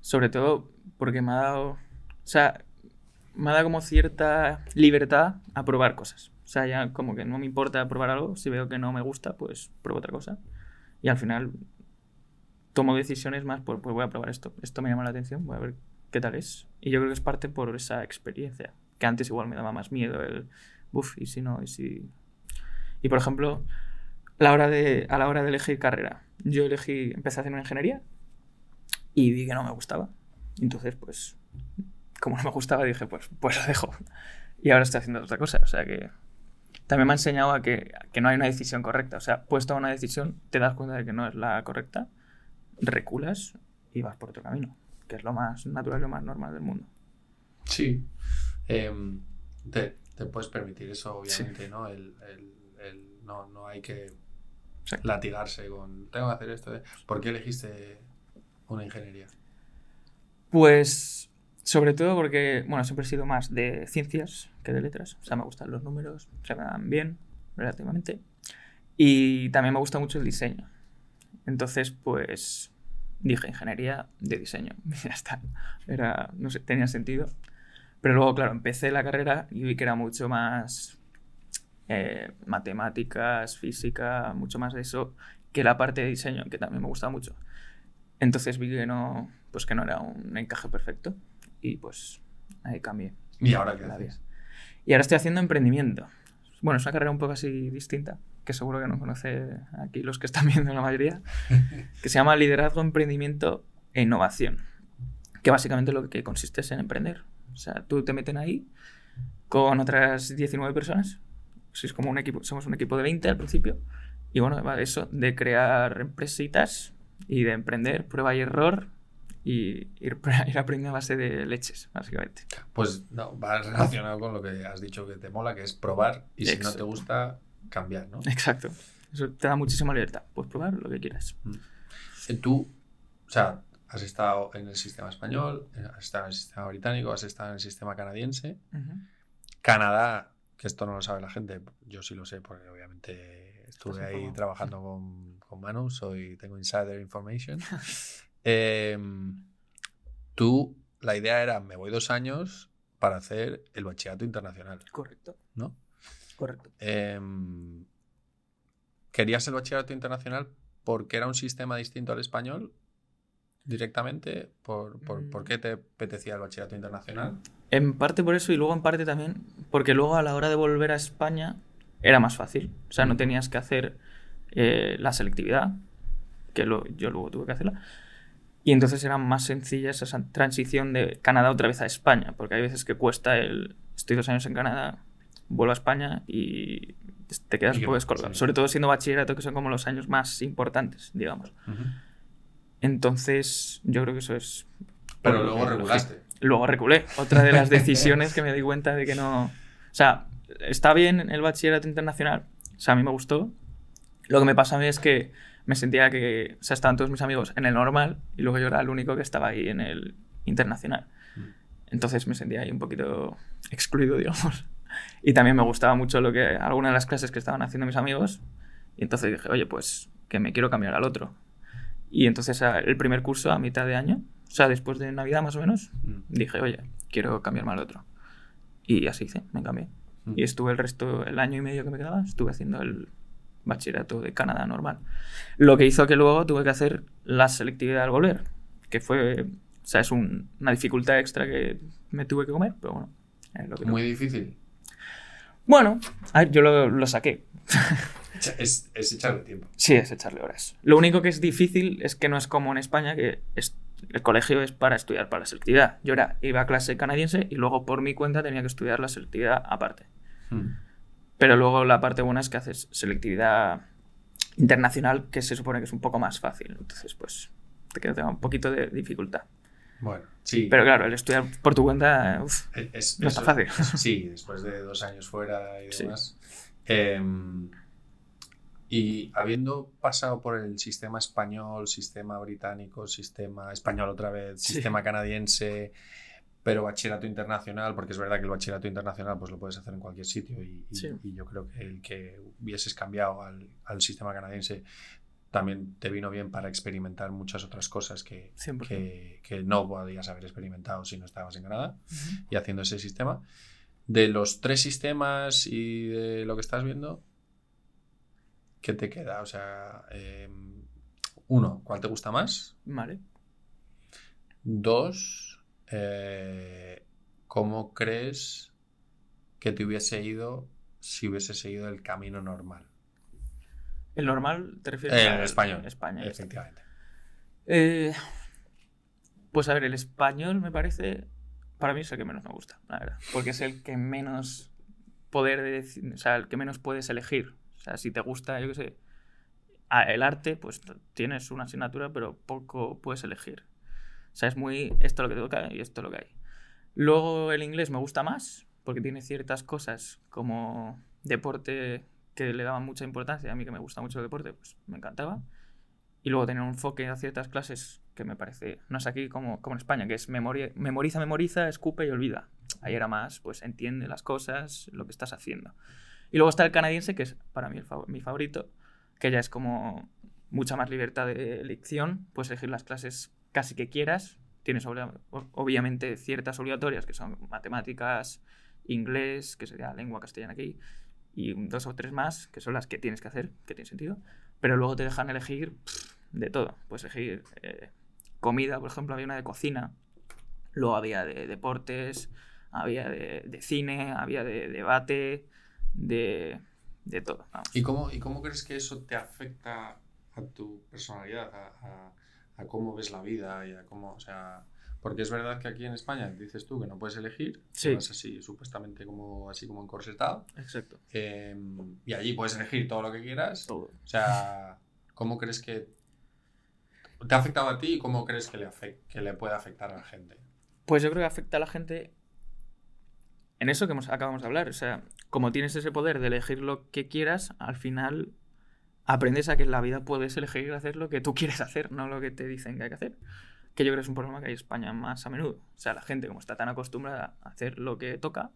[0.00, 1.70] Sobre todo porque me ha dado.
[1.70, 1.78] O
[2.26, 2.64] sea,
[3.34, 6.30] me ha dado como cierta libertad a probar cosas.
[6.44, 8.36] O sea, ya como que no me importa probar algo.
[8.36, 10.38] Si veo que no me gusta, pues pruebo otra cosa.
[11.02, 11.52] Y al final
[12.74, 14.54] tomo decisiones más por, pues voy a probar esto.
[14.62, 15.74] Esto me llama la atención, voy a ver
[16.10, 16.68] qué tal es.
[16.80, 18.72] Y yo creo que es parte por esa experiencia.
[18.98, 20.48] Que antes igual me daba más miedo el.
[20.92, 22.10] Uf, y si no, y si.
[23.02, 23.64] Y por ejemplo,
[24.38, 27.62] la hora de, a la hora de elegir carrera, yo elegí, empecé a hacer una
[27.62, 28.02] ingeniería
[29.14, 30.10] y vi que no me gustaba.
[30.60, 31.36] Entonces, pues,
[32.20, 33.90] como no me gustaba, dije, pues, pues lo dejo.
[34.62, 35.60] Y ahora estoy haciendo otra cosa.
[35.62, 36.10] O sea que
[36.86, 39.16] también me ha enseñado a que, a que no hay una decisión correcta.
[39.16, 42.08] O sea, puedes tomar una decisión, te das cuenta de que no es la correcta,
[42.80, 43.58] reculas
[43.92, 44.76] y vas por otro camino,
[45.08, 46.86] que es lo más natural y lo más normal del mundo.
[47.64, 48.06] Sí.
[48.68, 49.20] Em,
[49.70, 51.42] te, te puedes permitir eso, Sí.
[51.42, 51.86] obviamente, ¿no?
[51.88, 54.06] El, el- el- no, no hay que
[54.84, 54.96] Sí.
[55.02, 56.82] latigarse con tengo que hacer esto.
[57.06, 57.98] ¿Por qué elegiste
[58.68, 59.26] una ingeniería?
[60.50, 61.30] Pues
[61.62, 65.16] sobre todo porque, bueno, siempre he sido más de ciencias que de letras.
[65.20, 67.18] O sea, me gustan los números, se me dan bien,
[67.56, 68.20] relativamente.
[68.96, 70.70] Y también me gusta mucho el diseño.
[71.46, 72.70] Entonces, pues
[73.20, 74.74] dije ingeniería de diseño.
[75.04, 75.40] Ya está.
[75.86, 77.26] Era, no sé, tenía sentido.
[78.04, 80.98] Pero luego, claro, empecé la carrera y vi que era mucho más
[81.88, 85.16] eh, matemáticas, física, mucho más de eso
[85.52, 87.34] que la parte de diseño, que también me gusta mucho.
[88.20, 91.14] Entonces vi que no, pues que no era un encaje perfecto
[91.62, 92.20] y pues
[92.62, 94.20] ahí cambié ¿Y ahora qué haces?
[94.84, 96.06] Y ahora estoy haciendo emprendimiento.
[96.60, 99.48] Bueno, es una carrera un poco así distinta, que seguro que no conoce
[99.82, 101.22] aquí los que están viendo la mayoría,
[102.02, 103.64] que se llama Liderazgo, Emprendimiento
[103.94, 104.58] e Innovación,
[105.42, 107.24] que básicamente lo que consiste es en emprender.
[107.54, 108.66] O sea, tú te meten ahí
[109.48, 111.20] con otras 19 personas,
[111.72, 113.78] sois como un equipo, somos un equipo de 20 al principio,
[114.32, 116.92] y bueno, va de eso, de crear empresitas
[117.28, 118.88] y de emprender, prueba y error,
[119.44, 122.42] y ir, ir aprendiendo a base de leches, básicamente.
[122.72, 126.26] Pues no, va relacionado con lo que has dicho que te mola, que es probar
[126.36, 126.86] y si no te Exacto.
[126.86, 127.38] gusta,
[127.68, 128.20] cambiar, ¿no?
[128.26, 128.68] Exacto.
[129.12, 130.22] Eso te da muchísima libertad.
[130.34, 131.36] Puedes probar lo que quieras.
[132.28, 132.68] Eh, Tú,
[133.26, 137.12] o sea, has estado en el sistema español, eh, has estado en el sistema británico,
[137.12, 138.58] has estado en el sistema canadiense.
[139.60, 144.04] Canadá, que esto no lo sabe la gente, yo sí lo sé porque obviamente estuve
[144.04, 147.58] ahí trabajando con, con Manu, soy, tengo insider information.
[148.46, 149.42] Em,
[150.34, 155.34] tú, la idea era, me voy dos años para hacer el bachillerato internacional, Correcto.
[155.54, 155.74] ¿no?
[156.36, 156.70] Correcto.
[156.78, 157.86] Em,
[159.12, 160.50] ¿Querías el bachillerato internacional
[160.84, 162.74] porque era un sistema distinto al español
[163.64, 164.50] directamente?
[164.62, 165.30] ¿Por, por, Mm.
[165.30, 167.34] por qué te apetecía el bachillerato internacional?
[167.70, 169.36] En parte por eso y luego en parte también
[169.70, 171.56] porque luego a la hora de volver a España
[172.02, 172.70] era más fácil.
[172.88, 173.96] O sea, no tenías que hacer
[174.52, 175.72] eh, la selectividad,
[176.52, 177.80] que lo- yo luego tuve que hacerla.
[178.62, 182.62] Y entonces era más sencilla esa transición de Canadá otra vez a España, porque hay
[182.62, 183.76] veces que cuesta el...
[183.96, 184.98] Estoy dos años en Canadá,
[185.48, 186.94] vuelvo a España y
[187.48, 188.32] te quedas un poco descolgado.
[188.34, 191.52] Sobre todo siendo bachillerato, que son como los años más importantes, digamos.
[192.84, 194.66] Entonces, yo creo que eso es...
[195.22, 196.20] Pero luego regulaste.
[196.40, 197.06] Luego reculé.
[197.16, 199.44] Otra de las decisiones que me di cuenta de que no...
[199.44, 199.50] O
[199.92, 200.26] sea,
[200.60, 202.44] está bien el bachillerato internacional.
[202.76, 203.50] O sea, a mí me gustó.
[204.28, 205.32] Lo que me pasa a mí es que
[205.64, 208.66] me sentía que, o sea, estaban todos mis amigos en el normal y luego yo
[208.66, 211.06] era el único que estaba ahí en el internacional.
[211.36, 211.40] Mm.
[211.86, 213.38] Entonces me sentía ahí un poquito
[213.70, 214.66] excluido, digamos.
[215.22, 217.96] Y también me gustaba mucho lo que algunas de las clases que estaban haciendo mis
[217.96, 218.42] amigos.
[218.98, 221.32] Y entonces dije, oye, pues que me quiero cambiar al otro.
[222.14, 225.56] Y entonces el primer curso, a mitad de año, o sea, después de Navidad más
[225.56, 226.20] o menos, mm.
[226.28, 228.04] dije, oye, quiero cambiarme al otro.
[228.86, 229.88] Y así hice, me cambié.
[230.24, 230.34] Mm.
[230.36, 233.08] Y estuve el resto, el año y medio que me quedaba, estuve haciendo el,
[233.64, 234.98] bachillerato de Canadá normal.
[235.56, 238.44] Lo que hizo que luego tuve que hacer la selectividad al volver,
[238.90, 239.46] que fue, o
[239.82, 243.10] sea, es una dificultad extra que me tuve que comer, pero bueno.
[243.54, 244.56] Es lo que Muy difícil.
[245.66, 245.98] Bueno,
[246.50, 247.44] yo lo, saqué.
[248.58, 249.68] Es, echarle tiempo.
[249.76, 250.76] Sí, es echarle horas.
[250.82, 253.40] Lo único que es difícil es que no es como en España, que
[254.10, 255.98] el colegio es para estudiar para la selectividad.
[256.02, 259.08] Yo era, iba a clase canadiense y luego por mi cuenta tenía que estudiar la
[259.08, 260.06] selectividad aparte.
[260.50, 260.76] Hmm.
[261.38, 263.82] Pero luego la parte buena es que haces selectividad
[264.56, 266.76] internacional, que se supone que es un poco más fácil.
[266.78, 267.50] Entonces, pues,
[267.92, 269.42] te queda un poquito de dificultad.
[270.00, 270.68] Bueno, sí.
[270.70, 272.44] Pero claro, el estudiar por tu cuenta
[272.92, 273.68] es, no está fácil.
[273.96, 276.36] sí, después de dos años fuera y demás.
[276.86, 277.70] Em,
[278.96, 285.92] y habiendo pasado por el sistema español, sistema británico, sistema español otra vez, sistema canadiense,
[286.62, 290.00] pero bachillerato internacional, porque es verdad que el bachillerato internacional pues lo puedes hacer en
[290.00, 290.86] cualquier sitio y,
[291.34, 294.84] yo creo que el que hubieses cambiado al, al, sistema canadiense
[295.50, 298.52] también te vino bien para experimentar muchas otras cosas que,
[298.88, 301.96] que, que, no podías haber experimentado si no estabas en Canadá
[302.50, 303.40] y haciendo ese sistema.
[304.06, 307.22] De los tres sistemas y de lo que estás viendo,
[308.84, 309.40] ¿qué te queda?
[309.40, 310.82] O sea, em,
[311.48, 312.76] uno, ¿cuál te gusta más?
[312.84, 313.18] Vale.
[314.62, 317.02] Dos, eh,
[317.48, 318.74] ¿cómo crees
[319.58, 320.68] que te hubiese ido
[321.00, 322.84] si hubiese seguido el camino normal?
[324.16, 325.86] ¿El normal te refieres eh, a español?
[325.86, 326.82] España, efectivamente.
[327.64, 328.12] Eh,
[329.50, 331.26] pues a ver, el español me parece,
[331.78, 334.70] para mí es el que menos me gusta, la verdad, porque es el que menos
[335.30, 337.63] poder, de, o sea, el que menos puedes elegir.
[337.84, 338.96] O sea, si te gusta, yo qué sé,
[340.08, 340.80] el arte, pues
[341.12, 343.64] tienes una asignatura, pero poco puedes elegir.
[344.32, 346.34] O sea, es muy esto lo que toca y esto lo que hay.
[346.94, 352.86] Luego el inglés me gusta más porque tiene ciertas cosas como deporte que le daban
[352.86, 353.52] mucha importancia.
[353.52, 355.42] A mí que me gusta mucho el deporte, pues me encantaba.
[356.22, 359.60] Y luego tener un enfoque a ciertas clases que me parece, no es aquí como,
[359.60, 362.48] como en España, que es memoria, memoriza, memoriza, escupe y olvida.
[362.80, 365.74] Ahí era más, pues entiende las cosas, lo que estás haciendo.
[366.34, 368.68] Y luego está el canadiense, que es para mí mi favorito,
[369.20, 370.10] que ya es como
[370.50, 374.40] mucha más libertad de elección, puedes elegir las clases casi que quieras.
[374.64, 378.42] Tienes obviamente ciertas obligatorias que son matemáticas,
[378.84, 380.76] inglés, que sería lengua castellana aquí,
[381.36, 384.18] y dos o tres más, que son las que tienes que hacer, que tiene sentido.
[384.58, 385.76] Pero luego te dejan elegir
[386.32, 386.76] de todo.
[386.88, 387.90] Puedes elegir eh,
[388.40, 389.92] comida, por ejemplo, había una de cocina,
[390.72, 392.28] luego había de deportes,
[392.72, 395.46] había de, cine, había de debate,
[395.94, 396.60] de,
[397.04, 397.46] de todo.
[397.72, 399.98] ¿Y, cómo, ¿Y cómo crees que eso te afecta
[400.34, 402.12] a tu personalidad, a,
[402.56, 404.64] a cómo ves la vida y a cómo, o sea,
[405.04, 407.92] porque es verdad que aquí en España dices tú que no puedes elegir, sí.
[407.94, 410.46] así supuestamente como así como encorsetado.
[410.56, 410.98] Exacto.
[411.10, 413.66] Em, y allí puedes elegir todo lo que quieras.
[413.66, 413.92] Todo.
[414.02, 414.78] O sea,
[415.12, 415.90] ¿cómo crees que
[417.28, 418.70] te ha afectado a ti y cómo crees que le,
[419.08, 420.38] que le puede afectar a la gente?
[420.86, 422.14] Pues yo creo que afecta a la gente
[423.60, 424.70] en eso que acabamos de hablar.
[424.70, 425.04] O sea,
[425.34, 428.30] como tienes ese poder de elegir lo que quieras, al final
[429.04, 432.06] aprendes a que en la vida puedes elegir hacer lo que tú quieres hacer, no
[432.06, 433.16] lo que te dicen que hay que hacer.
[433.74, 435.54] Que yo creo que es un problema que hay en España más a menudo.
[435.54, 438.52] O sea, la gente como está tan acostumbrada a hacer lo que toca,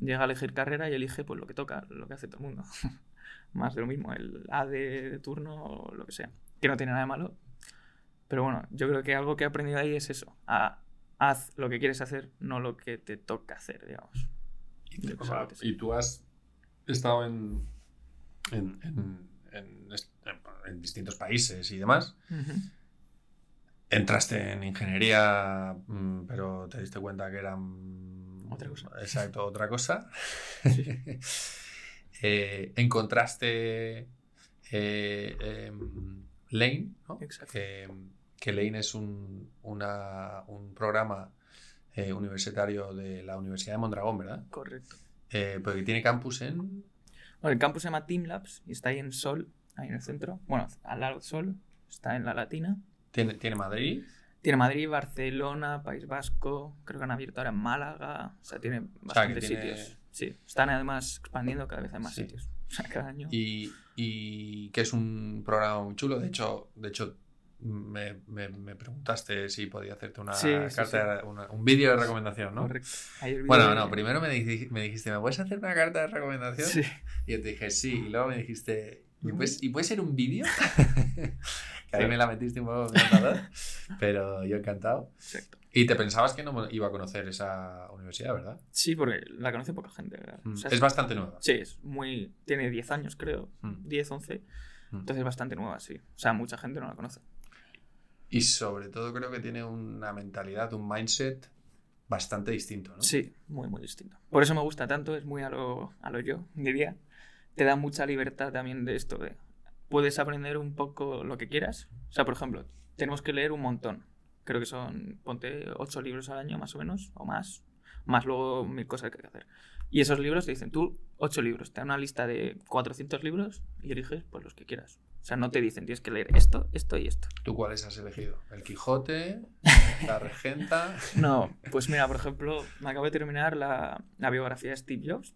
[0.00, 2.46] llega a elegir carrera y elige pues lo que toca, lo que hace todo el
[2.46, 2.64] mundo.
[3.52, 6.32] más de lo mismo, el A de, turno o lo que sea.
[6.60, 7.36] Que no tiene nada de malo.
[8.26, 10.36] Pero bueno, yo creo que algo que he aprendido ahí es eso.
[10.46, 14.28] Haz lo que quieres hacer, no lo que te toca hacer, digamos.
[15.62, 16.24] Y, tú has
[16.86, 17.66] estado en,
[18.52, 22.14] en en, distintos países y demás.
[23.90, 27.56] Entraste en ingeniería, mm, pero te diste cuenta que era...
[28.50, 28.90] Otra cosa.
[29.00, 30.10] Exacto, otra cosa.
[32.20, 34.08] Eh, encontraste
[34.72, 37.16] eh, em, Lane, ¿no?
[37.20, 37.52] Exacto.
[37.52, 41.30] que Lane es un, una- un programa
[41.94, 44.44] eh, universitario de la Universidad de Mondragón, ¿verdad?
[44.50, 44.96] Correcto.
[45.30, 46.56] Eh, porque tiene campus en...
[47.40, 50.02] Bueno, el campus se llama Team Labs y está ahí en Sol, ahí en el
[50.02, 50.40] centro.
[50.48, 51.56] Bueno, al lado de Sol,
[51.88, 52.76] está en la Latina.
[53.10, 54.02] Tiene, tiene Madrid.
[54.42, 58.34] Tiene Madrid, Barcelona, País Vasco, creo que han abierto ahora en Málaga.
[58.40, 59.98] O sea, tiene bastantes tiene- sitios.
[60.10, 62.22] Sí, están además expandiendo cada vez hay más Sí.
[62.22, 62.48] sitios.
[62.68, 63.28] O sea, cada año.
[63.30, 66.18] y, y que es un programa muy chulo.
[66.18, 67.16] De hecho, de hecho
[67.60, 71.96] me, me- me preguntaste si podía hacerte una Sí, sí, carta, una- un vídeo de
[71.96, 72.68] recomendación, ¿no?
[73.46, 76.68] Bueno, no, primero me, dij- me dijiste, ¿me puedes hacer una carta de recomendación?
[76.68, 76.82] Sí.
[77.26, 80.14] Y yo te dije, sí, y luego me dijiste, ¿y, puedes- ¿y puede ser un
[80.14, 80.44] vídeo?
[81.16, 82.08] que ahí Sí.
[82.08, 82.92] me la metiste un poco
[83.98, 85.10] pero yo encantado.
[85.16, 85.58] Exacto.
[85.72, 88.60] Y te pensabas que no iba a conocer esa universidad, ¿verdad?
[88.70, 90.18] Sí, porque la conoce poca gente.
[90.44, 91.36] Mm, O sea, es bastante nueva.
[91.40, 92.34] Sí, es muy.
[92.46, 93.50] Tiene 10 años, creo.
[93.62, 93.86] Mm.
[93.86, 94.42] 10, 11.
[94.90, 94.96] Mm.
[95.00, 95.94] Entonces es bastante nueva, sí.
[95.96, 97.20] O sea, mucha gente no la conoce.
[98.30, 101.50] Y sobre todo creo que tiene una mentalidad, un mindset
[102.08, 103.02] bastante distinto, ¿no?
[103.02, 104.16] Sí, muy, muy distinto.
[104.30, 106.96] Por eso me gusta tanto, es muy a lo, a lo yo, diría.
[107.54, 109.36] Te da mucha libertad también de esto, de
[109.88, 111.88] puedes aprender un poco lo que quieras.
[112.08, 114.04] O sea, por ejemplo, tenemos que leer un montón.
[114.44, 117.64] Creo que son, ponte, ocho libros al año más o menos, o más.
[118.04, 119.46] Más luego mil cosas que hay que hacer.
[119.90, 121.72] Y esos libros te dicen, tú, ocho libros.
[121.72, 125.00] Te dan una lista de 400 libros y eliges pues los que quieras.
[125.20, 127.28] O sea, no te dicen, tienes que leer esto, esto y esto.
[127.42, 128.38] ¿Tú cuáles has elegido?
[128.50, 129.42] ¿El Quijote?
[130.06, 130.96] ¿La Regenta?
[131.16, 135.34] No, pues mira, por ejemplo, me acabo de terminar la, la biografía de Steve Jobs.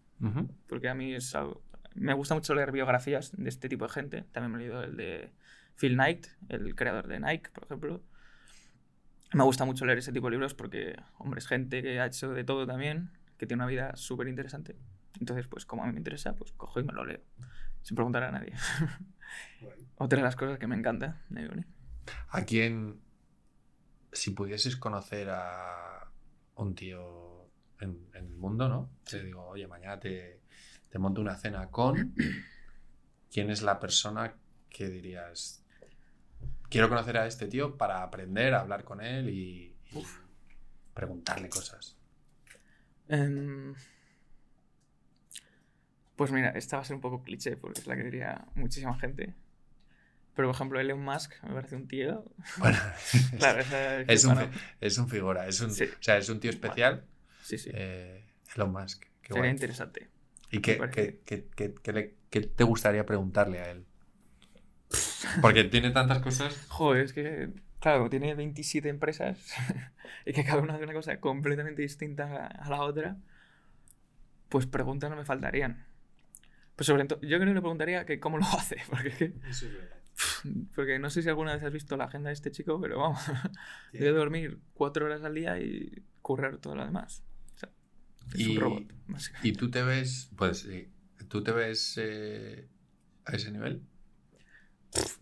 [0.67, 1.61] Porque a mí es algo...
[1.95, 4.23] Me gusta mucho leer biografías de este tipo de gente.
[4.31, 5.31] También me he leído el de
[5.75, 8.01] Phil Knight, el creador de Nike, por ejemplo.
[9.33, 12.31] Me gusta mucho leer ese tipo de libros porque, hombre, es gente que ha hecho
[12.31, 14.77] de todo también, que tiene una vida súper interesante.
[15.19, 17.21] Entonces, pues como a mí me interesa, pues cojo y me lo leo.
[17.81, 18.53] Sin preguntar a nadie.
[19.97, 21.65] Otra de las cosas que me encanta de Uni.
[22.29, 22.99] ¿A quién,
[24.11, 26.11] si pudieses conocer a
[26.55, 28.89] un tío en, en el mundo, ¿no?
[29.09, 30.41] Te digo, oye, mañana te,
[30.89, 32.13] te monto una cena con.
[33.31, 34.35] ¿Quién es la persona
[34.69, 35.62] que dirías?
[36.73, 40.03] Quiero conocer a este tío para aprender a hablar con él y, y
[40.93, 41.95] preguntarle cosas.
[43.07, 43.73] Em,
[46.15, 48.97] pues mira, esta va a ser un poco cliché porque es la que diría muchísima
[48.97, 49.33] gente.
[50.35, 52.25] Pero por ejemplo, Elon Musk me parece un tío.
[52.57, 52.77] Bueno,
[53.37, 54.35] Claro, esa- es, un,
[54.81, 55.83] es un figura, es un, Sí.
[55.85, 57.05] o sea, es un tío especial,
[57.41, 57.69] Sí, sí.
[57.73, 59.01] eh, Elon Musk.
[59.21, 59.51] Qué Sería guay.
[59.51, 60.09] interesante.
[60.51, 61.21] ¿Y qué,
[62.29, 63.85] qué te gustaría preguntarle a él?
[65.41, 66.65] Porque tiene tantas cosas.
[66.69, 69.53] Joder, es que, claro, tiene 27 empresas
[70.25, 73.17] y que cada una hace una cosa completamente distinta a, la otra,
[74.49, 75.85] pues preguntas no me faltarían.
[76.75, 79.09] Pues sobre todo, yo creo que le preguntaría que cómo lo hace, porque,
[79.49, 79.93] es que-
[80.75, 83.19] porque no sé si alguna vez has visto la agenda de este chico, pero vamos,
[83.93, 87.23] debe dormir cuatro horas al día y currar todo lo demás.
[87.55, 87.69] O sea,
[88.35, 89.47] es Y- un robot, básicamente.
[89.49, 90.87] ¿Y tú te ves, pues sí,
[91.29, 92.67] tú te ves eh,
[93.25, 93.81] a ese nivel?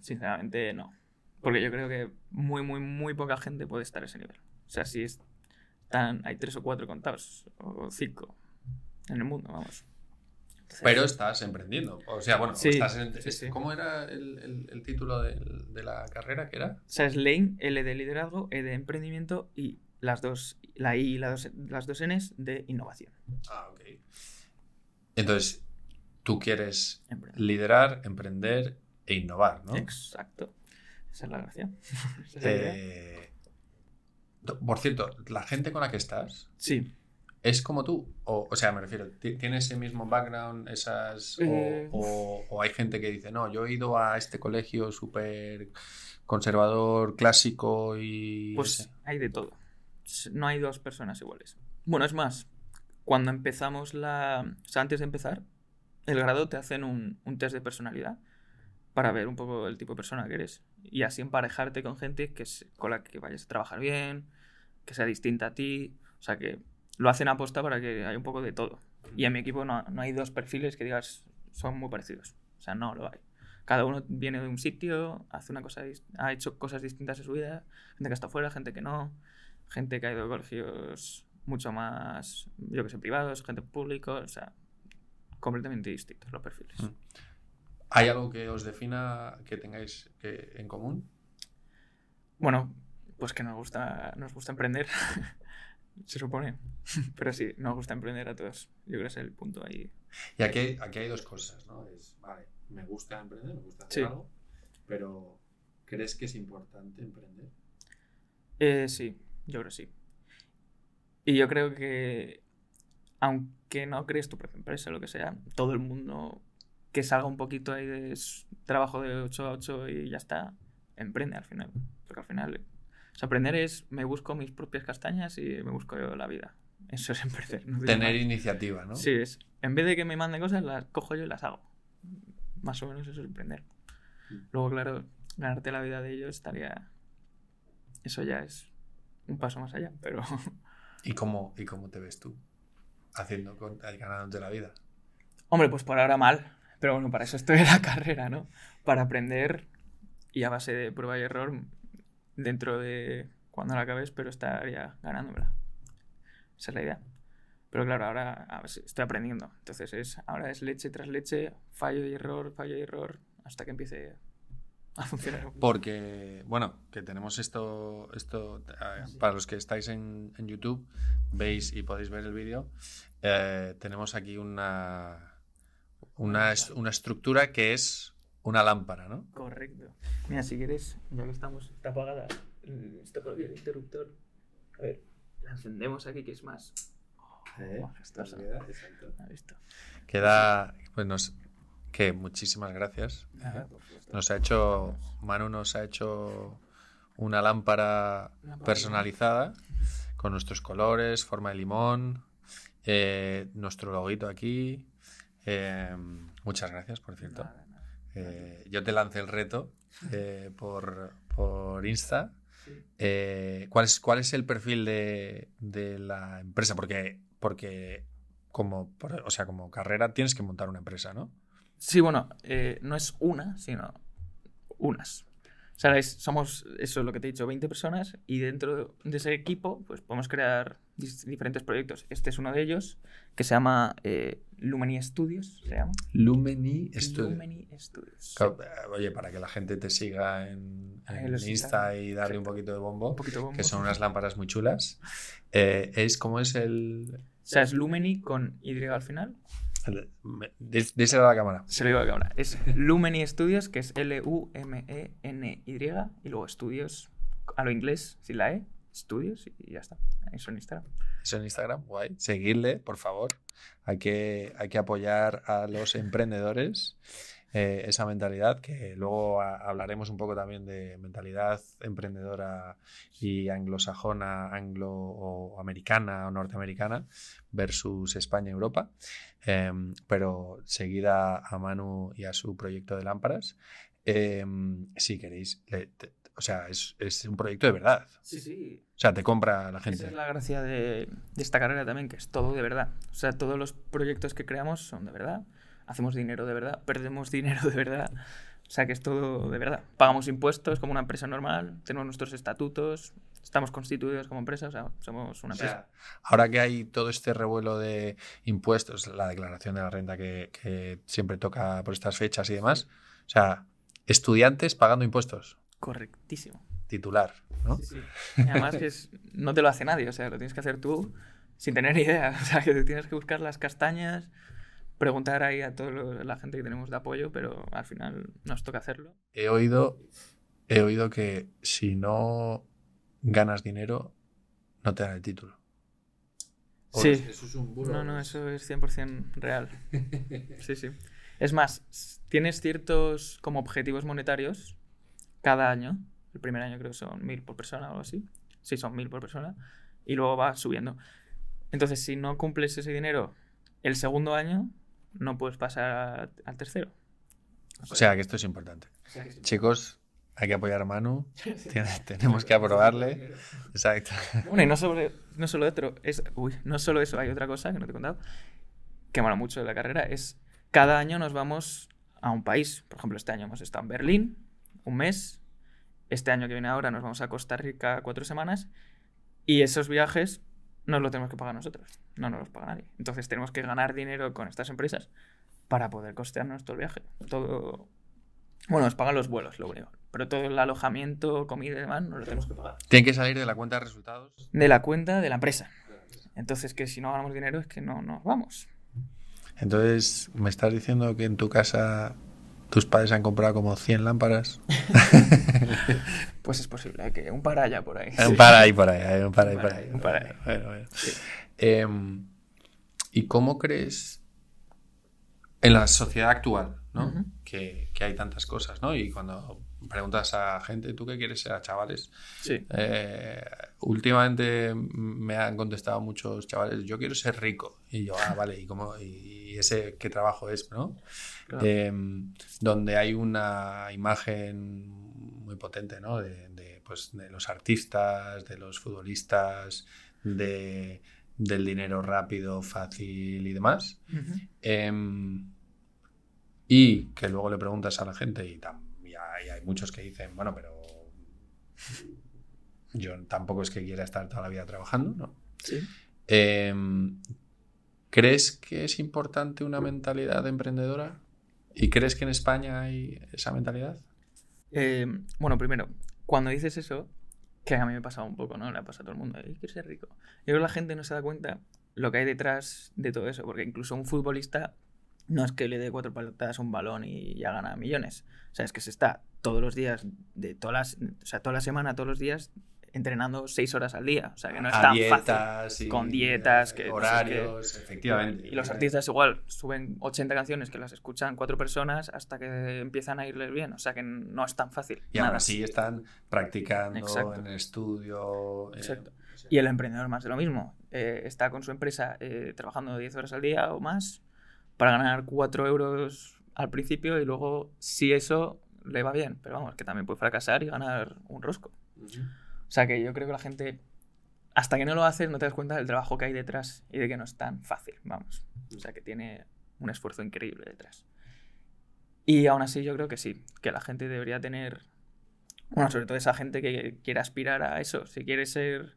[0.02, 0.94] Sinceramente, no.
[1.42, 4.38] Porque yo creo que muy, muy, muy poca gente puede estar a ese nivel.
[4.68, 8.36] O sea, si están, hay tres o cuatro contados, o cinco
[9.10, 9.84] en el mundo, vamos.
[10.54, 12.00] Entonces, Pero estás emprendiendo.
[12.08, 13.50] O sea, bueno, Sí, estás en- sí, sí.
[13.50, 16.78] ¿cómo era el, el- el título de la carrera que era?
[16.80, 21.16] O sea, es Lane, L de liderazgo, E de emprendimiento y las dos, la I
[21.16, 23.12] y la dos- las dos Ns de innovación.
[23.50, 23.82] Ah, ok.
[25.16, 25.62] Entonces,
[26.24, 27.42] tú quieres Emprender.
[27.42, 29.76] liderar, emprender e innovar, ¿no?
[29.76, 30.54] Exacto.
[31.12, 31.70] Esa es la gracia.
[32.26, 32.74] Esa es la idea.
[32.76, 33.32] Eh,
[34.66, 36.92] por cierto, la gente con la que estás, Sí.
[37.44, 38.08] ¿Es como tú?
[38.26, 40.70] O, o sea, me refiero, ¿ti- ¿tiene ese mismo background?
[40.70, 44.40] Esas, o- Eh, o, o hay gente que dice, no, yo he ido a este
[44.40, 45.70] colegio súper
[46.28, 48.54] conservador, clásico y...
[48.56, 48.90] Pues ese"?
[49.06, 49.52] hay de todo.
[50.34, 51.58] No hay dos personas iguales.
[51.86, 52.48] Bueno, es más,
[53.06, 54.46] cuando empezamos la...
[54.64, 55.42] O sea, antes de empezar,
[56.06, 58.20] el grado te hacen un, un test de personalidad
[58.94, 60.62] para ver un poco el tipo de persona que eres.
[60.84, 64.26] Y así emparejarte con gente que se- con la que vayas a trabajar bien,
[64.86, 65.96] que sea distinta a ti.
[66.20, 66.60] O sea, que
[66.98, 68.80] lo hacen aposta para que haya un poco de todo.
[69.16, 72.36] Y en mi equipo no, no hay dos perfiles que digas son muy parecidos.
[72.60, 73.20] O sea, no lo hay.
[73.66, 75.84] Cada uno viene de un sitio, hace una cosa,
[76.18, 77.64] ha hecho cosas distintas en su vida.
[77.98, 79.12] Gente que está fuera, gente que no.
[79.70, 84.14] Gente que ha ido a colegios mucho más, yo que sé, privados, gente público.
[84.16, 84.52] O sea,
[85.40, 86.82] completamente distintos los perfiles.
[86.82, 86.88] Mm.
[87.92, 91.10] ¿Hay algo que os defina que tengáis que- en común?
[92.40, 92.74] Bueno,
[93.18, 94.88] pues que nos gusta, nos gusta emprender,
[96.06, 96.58] se supone.
[97.16, 98.70] Pero sí, nos gusta emprender a todos.
[98.86, 99.92] Yo creo que es el punto ahí.
[100.38, 101.86] Y aquí, aquí hay dos cosas, ¿no?
[101.90, 104.08] Es, vale, me gusta emprender, me gusta hacer Sí.
[104.08, 104.30] algo,
[104.88, 105.38] pero
[105.86, 107.50] ¿crees que es importante emprender?
[108.60, 109.92] Eh, sí, yo creo que sí.
[111.26, 112.42] Y yo creo que,
[113.20, 116.42] aunque no crees tu propia empresa o lo que sea, todo el mundo
[116.92, 118.18] que salga un poquito ahí de
[118.66, 120.54] trabajo de 8 a 8 y ya está,
[120.98, 121.72] emprende al final.
[122.08, 122.62] Porque al final,
[123.14, 126.56] o sea, aprender es, me busco mis propias castañas y me busco yo la vida.
[126.90, 127.66] Eso es emprender.
[127.68, 128.96] no Tener iniciativa, ¿no?
[128.96, 131.62] Sí, es, en vez de que me manden cosas, las cojo yo y las hago.
[132.62, 133.64] Más o menos eso es emprender.
[134.52, 135.06] Luego, claro,
[135.38, 136.90] ganarte la vida de ello estaría...
[138.04, 138.68] Eso ya es
[139.28, 140.22] un paso más allá, pero...
[141.04, 142.36] ¿Y cómo, ¿Y cómo te ves tú
[143.16, 144.74] haciendo ganándote la vida?
[145.50, 146.56] Hombre, pues por ahora mal.
[146.82, 148.48] Pero bueno, para eso estoy en la carrera, ¿no?
[148.84, 149.68] Para aprender
[150.34, 151.62] y a base de prueba y error
[152.36, 155.54] dentro de cuando la acabes, pero estaría ganándomela.
[156.58, 157.00] Esa es la idea.
[157.70, 159.52] Pero claro, ahora a ver, si estoy aprendiendo.
[159.60, 163.72] Entonces es, ahora es leche tras leche, fallo y error, fallo y error, hasta que
[163.72, 164.16] empiece
[164.96, 165.52] a funcionar.
[165.60, 170.86] Porque, bueno, que tenemos esto, esto eh, para los que estáis en, en YouTube,
[171.32, 172.70] veis y podéis ver el vídeo,
[173.22, 175.31] eh, tenemos aquí una,
[176.18, 179.26] una, una estructura que es una lámpara, ¿no?
[179.34, 179.94] Correcto.
[180.30, 182.28] Mira, si quieres, ya que estamos, está apagada,
[182.64, 184.14] mm, está por aquí el interruptor.
[184.80, 185.02] A ver,
[185.44, 186.74] la encendemos aquí, que es más.
[187.60, 188.38] Eh, majestuosa.
[188.68, 189.14] exacto.
[189.20, 189.56] ¿Has visto?
[190.08, 191.34] Queda, pues nos,
[191.92, 193.28] que muchísimas gracias.
[193.70, 194.14] Por supuesto.
[194.14, 196.58] Nos ha hecho, Manu nos ha hecho
[197.18, 199.54] una lámpara Una lámpara personalizada
[200.18, 202.24] con nuestros colores, forma de limón,
[202.86, 204.86] eh, nuestro loguito aquí.
[205.46, 205.96] Eh,
[206.44, 207.44] muchas gracias, por cierto.
[207.44, 207.84] Nada, nada.
[208.16, 209.72] Eh, yo te lancé el reto
[210.12, 212.34] eh, por, por Insta.
[212.66, 212.72] Sí.
[213.00, 216.76] Eh, ¿cuál, es, ¿Cuál es el perfil de, de la empresa?
[216.76, 218.06] Porque, porque
[218.52, 221.32] como, por- o sea, como carrera tienes que montar una empresa, ¿no?
[221.78, 222.30] Sí, bueno,
[222.82, 223.94] no es una, sino
[224.78, 225.26] unas.
[225.76, 228.94] O sea, es- somos, eso es lo que te he dicho, 20 personas y dentro
[229.04, 230.78] de ese equipo pues podemos crear
[231.26, 232.06] diferentes proyectos.
[232.10, 232.98] Este es uno de ellos
[233.36, 235.92] que se llama eh, Lumeni Studios, se llama.
[236.14, 237.30] Lumeni Studio.
[237.32, 238.36] Lumeni Studios.
[238.38, 242.44] Claro, eh, Oye, para que la gente te siga en, en Insta y darle un
[242.44, 243.58] poquito de bombo, Un poquito bombo.
[243.58, 245.00] que son unas lámparas muy chulas.
[245.52, 247.20] Eh, es como es el.
[247.20, 249.36] O sea, es Lumeni con Y al final.
[250.60, 251.64] Díselo a la cámara.
[251.66, 252.34] Se lo digo a la cámara.
[252.38, 255.74] Es Lumeni Studios, que es L-U-M-E-N-Y,
[256.24, 257.10] y luego Studios,
[257.58, 259.98] a lo inglés, sin la E, Studios, y ya está.
[260.32, 260.92] Eso en Instagram.
[261.24, 262.16] Eso en Instagram, guay.
[262.18, 263.32] Seguirle, por favor.
[263.86, 266.98] Hay que, hay que apoyar a los emprendedores.
[267.54, 272.78] eh, esa mentalidad, que luego hablaremos un poco también de mentalidad emprendedora
[273.20, 277.06] y anglosajona, anglo o americana o norteamericana
[277.52, 278.90] versus España y Europa.
[279.44, 283.58] Em, pero seguida a Manu y a su proyecto de lámparas.
[284.06, 285.62] Em, si queréis,
[286.42, 288.08] o sea, es, es un proyecto de verdad.
[288.24, 288.84] Sí, sí.
[288.96, 290.06] O sea, te compra la Esa gente.
[290.08, 292.90] es la gracia de, de esta carrera también, que es todo de verdad.
[293.12, 295.42] O sea, todos los proyectos que creamos son de verdad.
[295.86, 298.12] Hacemos dinero de verdad, perdemos dinero de verdad.
[298.68, 299.82] O sea, que es todo de verdad.
[299.98, 304.88] Pagamos impuestos como una empresa normal, tenemos nuestros estatutos, estamos constituidos como empresa, o sea,
[305.00, 305.74] somos una O empresa.
[305.74, 305.88] sea,
[306.24, 311.00] ahora que hay todo este revuelo de impuestos, la declaración de la renta que, que
[311.06, 312.88] siempre toca por estas fechas y demás,
[313.26, 313.66] o sea,
[314.08, 316.66] estudiantes pagando impuestos, Correctísimo.
[316.88, 317.34] titular,
[317.66, 317.76] ¿no?
[317.78, 318.02] Sí, sí.
[318.38, 320.78] Y además que es- no te lo hace nadie, o sea, lo tienes que hacer
[320.80, 321.14] tú
[321.58, 322.32] sin tener idea.
[322.42, 324.30] O sea, que te tienes que buscar las castañas,
[324.98, 325.92] preguntar ahí a toda
[326.24, 329.14] la gente que tenemos de apoyo, pero al final nos toca hacerlo.
[329.34, 330.00] He oído,
[330.68, 332.64] he oído que si no
[333.22, 334.14] ganas dinero,
[334.84, 335.58] no te dan el título.
[336.92, 337.10] O Sí.
[337.12, 337.94] es- Eso es un bulo.
[337.94, 339.70] No, no, eso es 100% real.
[340.60, 340.90] Sí, sí.
[341.40, 344.76] Es más, tienes ciertos como objetivos monetarios
[345.42, 345.98] cada año.
[346.34, 348.24] El primer año creo que son mil por persona o algo así.
[348.62, 349.56] Sí, son mil por persona.
[350.06, 350.98] Y luego va subiendo.
[351.72, 353.34] Entonces, si no cumples ese dinero
[353.84, 354.70] el segundo año,
[355.14, 356.92] no puedes pasar a- al tercero.
[357.90, 358.88] O sea, que esto es importante.
[359.42, 360.00] Chicos,
[360.36, 361.26] hay que apoyar a Manu.
[362.06, 363.34] Tenemos que aprobarle.
[363.72, 364.12] Exacto.
[364.48, 367.74] Bueno, y no solo, no solo otro, es, uy, no solo eso, hay otra cosa
[367.74, 368.20] que no te he contado,
[369.12, 370.40] que mola mucho de la carrera, es
[370.72, 371.90] cada año nos vamos
[372.22, 372.86] a un país.
[372.88, 374.38] Por ejemplo, este año hemos estado en Berlín
[374.84, 375.41] un mes,
[376.12, 378.70] este año que viene ahora nos vamos a Costa Rica cuatro semanas,
[379.46, 380.42] y esos viajes
[380.86, 382.86] nos los tenemos que pagar nosotros, no nos los paga nadie.
[383.00, 385.10] Entonces tenemos que ganar dinero con estas empresas
[385.68, 387.02] para poder costearnos todo el viaje.
[387.30, 387.88] Todo...
[388.70, 389.92] Bueno, nos pagan los vuelos, lo único.
[390.12, 393.38] Pero todo el alojamiento, comida y demás, nos lo tenemos que pagar Tiene que salir
[393.38, 394.50] de la cuenta de resultados.
[394.52, 395.70] de la cuenta de la empresa.
[396.36, 398.68] Entonces, que si no ganamos dinero es que no nos vamos.
[399.58, 402.16] Entonces, ¿me estás diciendo que en tu casa
[402.70, 404.60] tus padres han comprado como 100 lámparas?
[406.42, 408.14] pues es posible que un para allá por ahí.
[408.28, 409.90] Un para ahí por ahí, un para ahí por ahí.
[409.94, 410.34] Un para ahí.
[410.46, 410.88] Bueno, bueno.
[411.58, 412.28] Em,
[413.12, 414.22] ¿Y cómo crees
[415.62, 417.26] en la sociedad actual, ¿no?
[417.44, 418.96] Que, que hay tantas cosas, ¿no?
[418.96, 422.12] Y cuando preguntas a gente, ¿tú qué quieres ser a chavales?
[422.42, 422.66] Sí.
[422.70, 423.44] Eh,
[423.82, 427.82] últimamente me han contestado muchos chavales, yo quiero ser rico.
[427.90, 430.72] Y yo, ah, vale, ¿y, cómo, y ese qué trabajo es?
[430.72, 430.96] ¿no?
[431.48, 431.66] Claro.
[431.66, 431.92] Eh,
[432.60, 435.01] donde hay una imagen
[435.52, 436.20] muy potente ¿no?
[436.20, 439.86] de, de, pues, de los artistas, de los futbolistas,
[440.24, 441.02] de,
[441.38, 444.00] del dinero rápido, fácil y demás.
[444.62, 445.52] Em,
[446.68, 448.62] y que luego le preguntas a la gente y,
[449.04, 450.72] y hay, hay muchos que dicen, bueno, pero
[452.94, 455.36] yo tampoco es que quiera estar toda la vida trabajando, ¿no?
[455.58, 455.80] Sí.
[456.28, 457.22] Em,
[458.10, 461.20] ¿Crees que es importante una mentalidad emprendedora?
[461.74, 463.98] ¿Y crees que en España hay esa mentalidad?
[464.72, 465.06] Eh,
[465.40, 465.90] bueno, primero,
[466.26, 467.10] cuando dices eso,
[467.66, 468.72] que a mí me ha pasado un poco, ¿no?
[468.72, 470.08] Le ha pasado a todo el mundo, "Ay, quiero ser rico.
[470.10, 471.60] Yo creo que la gente no se da cuenta
[471.96, 474.76] lo que hay detrás de todo eso, porque incluso un futbolista
[475.28, 478.26] no es que le dé cuatro patadas a un balón y ya gana millones.
[478.52, 480.06] O sea, es que se está todos los días,
[480.36, 482.52] de todas las, o sea, toda la semana, todos los días,
[482.94, 484.32] entrenando seis horas al día.
[484.34, 485.88] O sea, que no es A tan dietas fácil.
[485.88, 488.48] y, Con dietas, eh, que- horarios, efectivamente.
[488.48, 493.20] Y los artistas igual suben 80 canciones que las escuchan cuatro personas hasta que empiezan
[493.20, 493.74] a irles bien.
[493.74, 495.02] O sea que no es tan fácil.
[495.14, 497.36] Y aún así están practicando Exacto.
[497.36, 498.74] en el estudio.
[498.74, 499.12] eh, Exacto.
[499.50, 500.76] Y el emprendedor más de lo mismo.
[500.92, 504.22] Eh, está con su empresa eh, trabajando 10 horas al día o más
[504.78, 509.76] para ganar 4 euros al principio y luego, si eso le va bien, pero vamos,
[509.76, 511.72] que también puede fracasar y ganar un rosco.
[512.72, 513.82] O sea que yo creo que la gente,
[514.56, 517.00] hasta que no lo haces, no te das cuenta del trabajo que hay detrás y
[517.00, 518.46] de que no es tan fácil, vamos.
[518.74, 519.44] O sea que tiene
[519.80, 521.06] un esfuerzo increíble detrás.
[522.26, 524.86] Y aún así yo creo que sí, que la gente debería tener,
[525.72, 528.06] bueno, sobre todo esa gente que quiere aspirar a eso.
[528.06, 528.96] Si quieres ser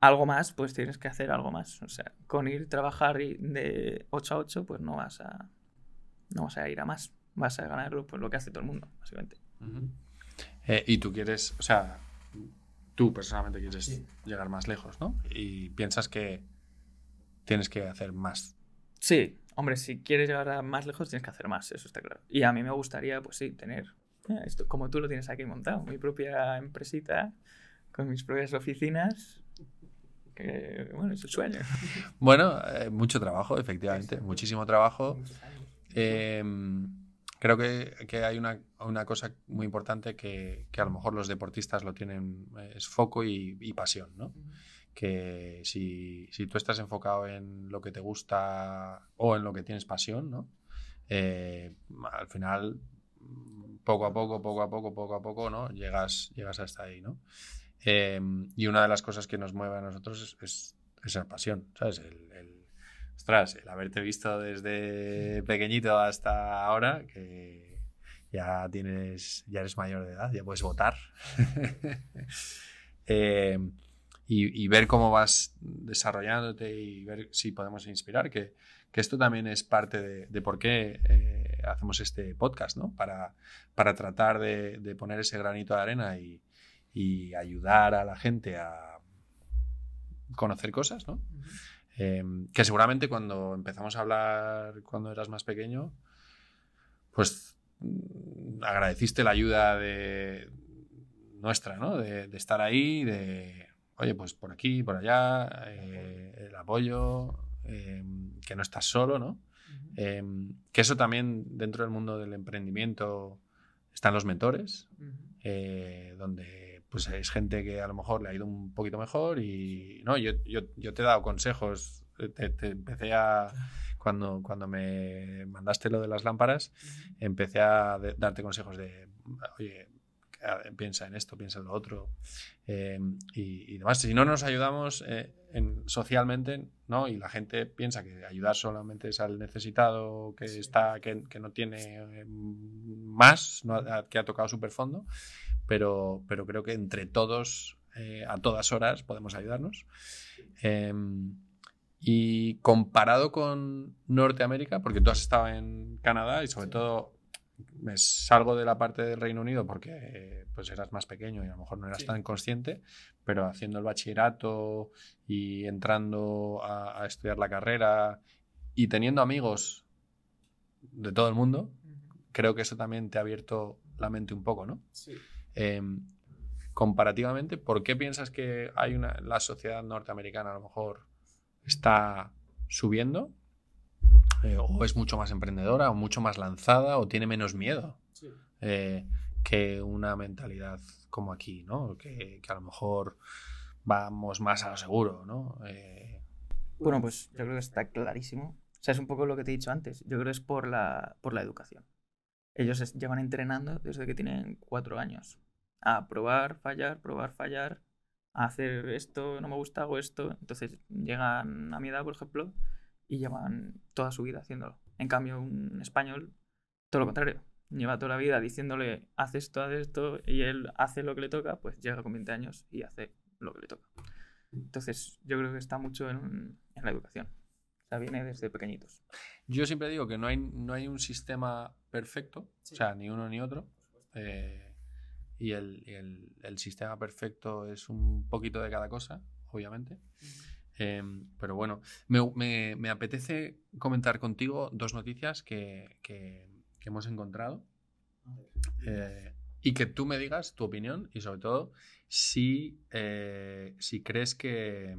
[0.00, 1.82] algo más, pues tienes que hacer algo más.
[1.82, 5.50] O sea, con ir a trabajar de 8 a 8, pues no vas a,
[6.30, 7.12] no vas a ir a más.
[7.34, 9.36] Vas a ganarlo pues lo que hace todo el mundo, básicamente.
[10.66, 11.98] Eh, y tú quieres, o sea,
[12.94, 14.04] tú personalmente quieres Sí.
[14.24, 15.14] llegar más lejos, ¿no?
[15.30, 16.42] Y piensas que
[17.44, 18.56] tienes que hacer más.
[19.00, 22.20] Sí, hombre, si quieres llegar a más lejos tienes que hacer más, eso está claro.
[22.28, 23.86] Y a mí me gustaría, pues sí, tener
[24.28, 27.32] eh, esto como tú lo tienes aquí montado, mi propia empresita
[27.92, 29.40] con mis propias oficinas.
[30.34, 31.60] Que, bueno, es el sueño.
[32.18, 35.18] Bueno, eh, mucho trabajo, efectivamente, muchísimo trabajo.
[35.94, 36.42] Eh,
[37.42, 41.26] creo que, que hay una, una cosa muy importante que, que a lo mejor los
[41.28, 44.32] deportistas lo tienen, eh, es foco y, y pasión, ¿no?
[44.94, 49.62] Que si, si tú estás enfocado en lo que te gusta o en lo que
[49.64, 50.48] tienes pasión, ¿no?
[51.08, 51.72] Eh,
[52.12, 52.80] al final,
[53.84, 55.68] poco a poco, poco a poco, poco a poco, ¿no?
[55.70, 57.18] Llegas, llegas hasta ahí, ¿no?
[57.84, 58.20] Eh,
[58.56, 61.98] y una de las cosas que nos mueve a nosotros es, es esa pasión, ¿sabes?
[61.98, 62.51] El, el-
[63.22, 67.78] ostras, el haberte visto desde pequeñito hasta ahora, que
[68.32, 70.94] ya tienes, ya eres mayor de edad, ya puedes votar.
[73.08, 73.58] Eh,
[74.28, 78.54] y, ver cómo vas desarrollándote y ver si podemos inspirar, que,
[78.92, 82.94] que esto también es parte de, por qué eh, hacemos este podcast, ¿no?
[82.94, 83.34] Para,
[83.74, 89.00] para tratar de, poner ese granito de arena y ayudar a la gente a
[90.36, 91.20] conocer cosas, ¿no?
[92.04, 95.92] Eh, que seguramente cuando empezamos a hablar cuando eras más pequeño,
[97.12, 100.48] pues mm, agradeciste la ayuda de
[101.40, 101.96] nuestra, ¿no?
[101.96, 108.02] De, de estar ahí, de, oye, pues por aquí, por allá, eh, el apoyo, eh,
[108.44, 109.38] que no estás solo, ¿no?
[109.94, 110.24] Eh,
[110.72, 113.38] que eso también dentro del mundo del emprendimiento
[113.94, 114.88] están los mentores,
[115.44, 119.38] eh, donde pues es gente que a lo mejor le ha ido un poquito mejor
[119.40, 123.48] y no, yo, yo, yo te he dado consejos, te, te empecé a,
[123.96, 126.70] cuando, cuando me mandaste lo de las lámparas,
[127.18, 129.08] empecé a de- darte consejos de,
[129.58, 129.88] oye,
[130.76, 132.10] piensa en esto, piensa en lo otro
[132.66, 132.98] eh,
[133.32, 133.98] y, y demás.
[134.00, 137.06] Si no nos ayudamos eh, en- socialmente, ¿no?
[137.08, 141.52] Y la gente piensa que ayudar solamente es al necesitado que está, que, que no
[141.52, 145.06] tiene eh, más, no que ha tocado súper fondo,
[145.72, 149.86] pero, pero creo que entre todos, eh, a todas horas, podemos ayudarnos.
[150.62, 150.92] Eh,
[151.98, 157.14] y comparado con Norteamérica, porque tú has estado en Canadá y sobre todo
[157.80, 161.52] me salgo de la parte del Reino Unido porque pues eras más pequeño y a
[161.52, 162.06] lo mejor no eras Sí.
[162.06, 162.82] tan consciente,
[163.24, 164.90] pero haciendo el bachillerato
[165.26, 168.20] y entrando a, a estudiar la carrera
[168.74, 169.86] y teniendo amigos
[170.82, 171.70] de todo el mundo,
[172.32, 174.82] creo que eso también te ha abierto la mente un poco, ¿no?
[174.90, 175.12] Sí.
[175.54, 176.00] Em,
[176.74, 181.06] comparativamente, ¿por qué piensas que hay una, la sociedad norteamericana a lo mejor
[181.64, 182.32] está
[182.68, 183.30] subiendo?
[184.42, 187.96] Eh, o es mucho más emprendedora, o mucho más lanzada, o tiene menos miedo
[188.60, 189.06] eh,
[189.44, 190.80] que una mentalidad
[191.10, 191.96] como aquí, ¿no?
[191.96, 193.18] Que, que, a lo mejor
[193.84, 195.58] vamos más a lo seguro, ¿no?
[195.66, 196.22] Eh,
[196.78, 198.56] bueno, pues yo creo que está clarísimo.
[198.72, 200.00] O sea, es un poco lo que te he dicho antes.
[200.00, 201.84] Yo creo que es por la, por la educación.
[202.54, 205.38] Ellos llevan entrenando desde que tienen cuatro años
[205.80, 207.82] a probar, fallar, probar, fallar,
[208.34, 210.36] a hacer esto, no me gusta, hago esto.
[210.40, 212.52] Entonces llegan a mi edad, por ejemplo,
[213.08, 214.78] y llevan toda su vida haciéndolo.
[214.98, 216.32] En cambio, un español,
[216.90, 217.42] todo lo contrario.
[217.70, 221.28] Lleva toda la vida diciéndole, haz esto, haz esto, y él hace lo que le
[221.28, 223.88] toca, pues llega con 20 años y hace lo que le toca.
[224.52, 227.28] Entonces, yo creo que está mucho en, la educación.
[227.92, 229.02] Sea, viene desde pequeñitos.
[229.46, 233.28] Yo siempre digo que no hay, no hay un sistema perfecto, o sea, ni uno
[233.28, 233.68] ni otro.
[234.14, 234.74] Eh,
[235.38, 239.98] y el, el, sistema perfecto es un poquito de cada cosa, obviamente.
[240.76, 246.48] Em, pero bueno, me, me, apetece comentar contigo dos noticias que, que,
[246.80, 247.62] hemos encontrado
[248.86, 251.72] eh, y que tú me digas tu opinión y sobre todo
[252.08, 254.96] si, eh, si crees que,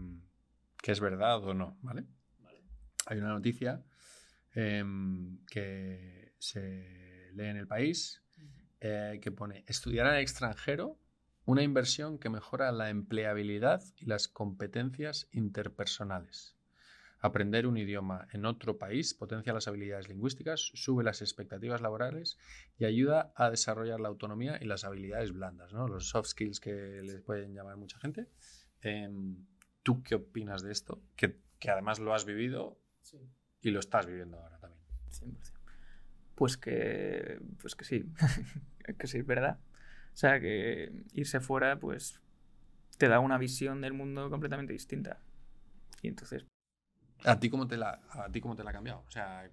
[0.78, 2.06] que, es verdad o no, ¿vale?
[3.06, 3.84] Hay una noticia
[4.54, 8.24] em, que se lee en el país
[8.80, 10.99] eh, que pone estudiar en el extranjero,
[11.45, 16.56] una inversión que mejora la empleabilidad y las competencias interpersonales.
[17.20, 22.38] Aprender un idioma en otro país potencia las habilidades lingüísticas, sube las expectativas laborales
[22.78, 25.88] y ayuda a desarrollar la autonomía y las habilidades blandas, ¿no?
[25.88, 28.28] los soft skills que les pueden llamar mucha gente.
[28.82, 29.45] Em,
[29.84, 31.01] ¿Tú qué opinas de esto?
[31.16, 31.39] Que,
[31.70, 32.82] además lo has vivido
[33.62, 34.84] y lo estás viviendo ahora también.
[35.10, 35.51] 100%.
[36.36, 38.06] Pues que, pues que sí,
[38.99, 39.60] que sí, es verdad.
[40.14, 42.22] O sea, que irse fuera, pues,
[42.97, 45.20] te da una visión del mundo completamente distinta.
[46.01, 46.45] Y entonces...
[47.26, 49.04] ¿A ti cómo te la, a ti cómo te la ha cambiado?
[49.08, 49.49] O sea,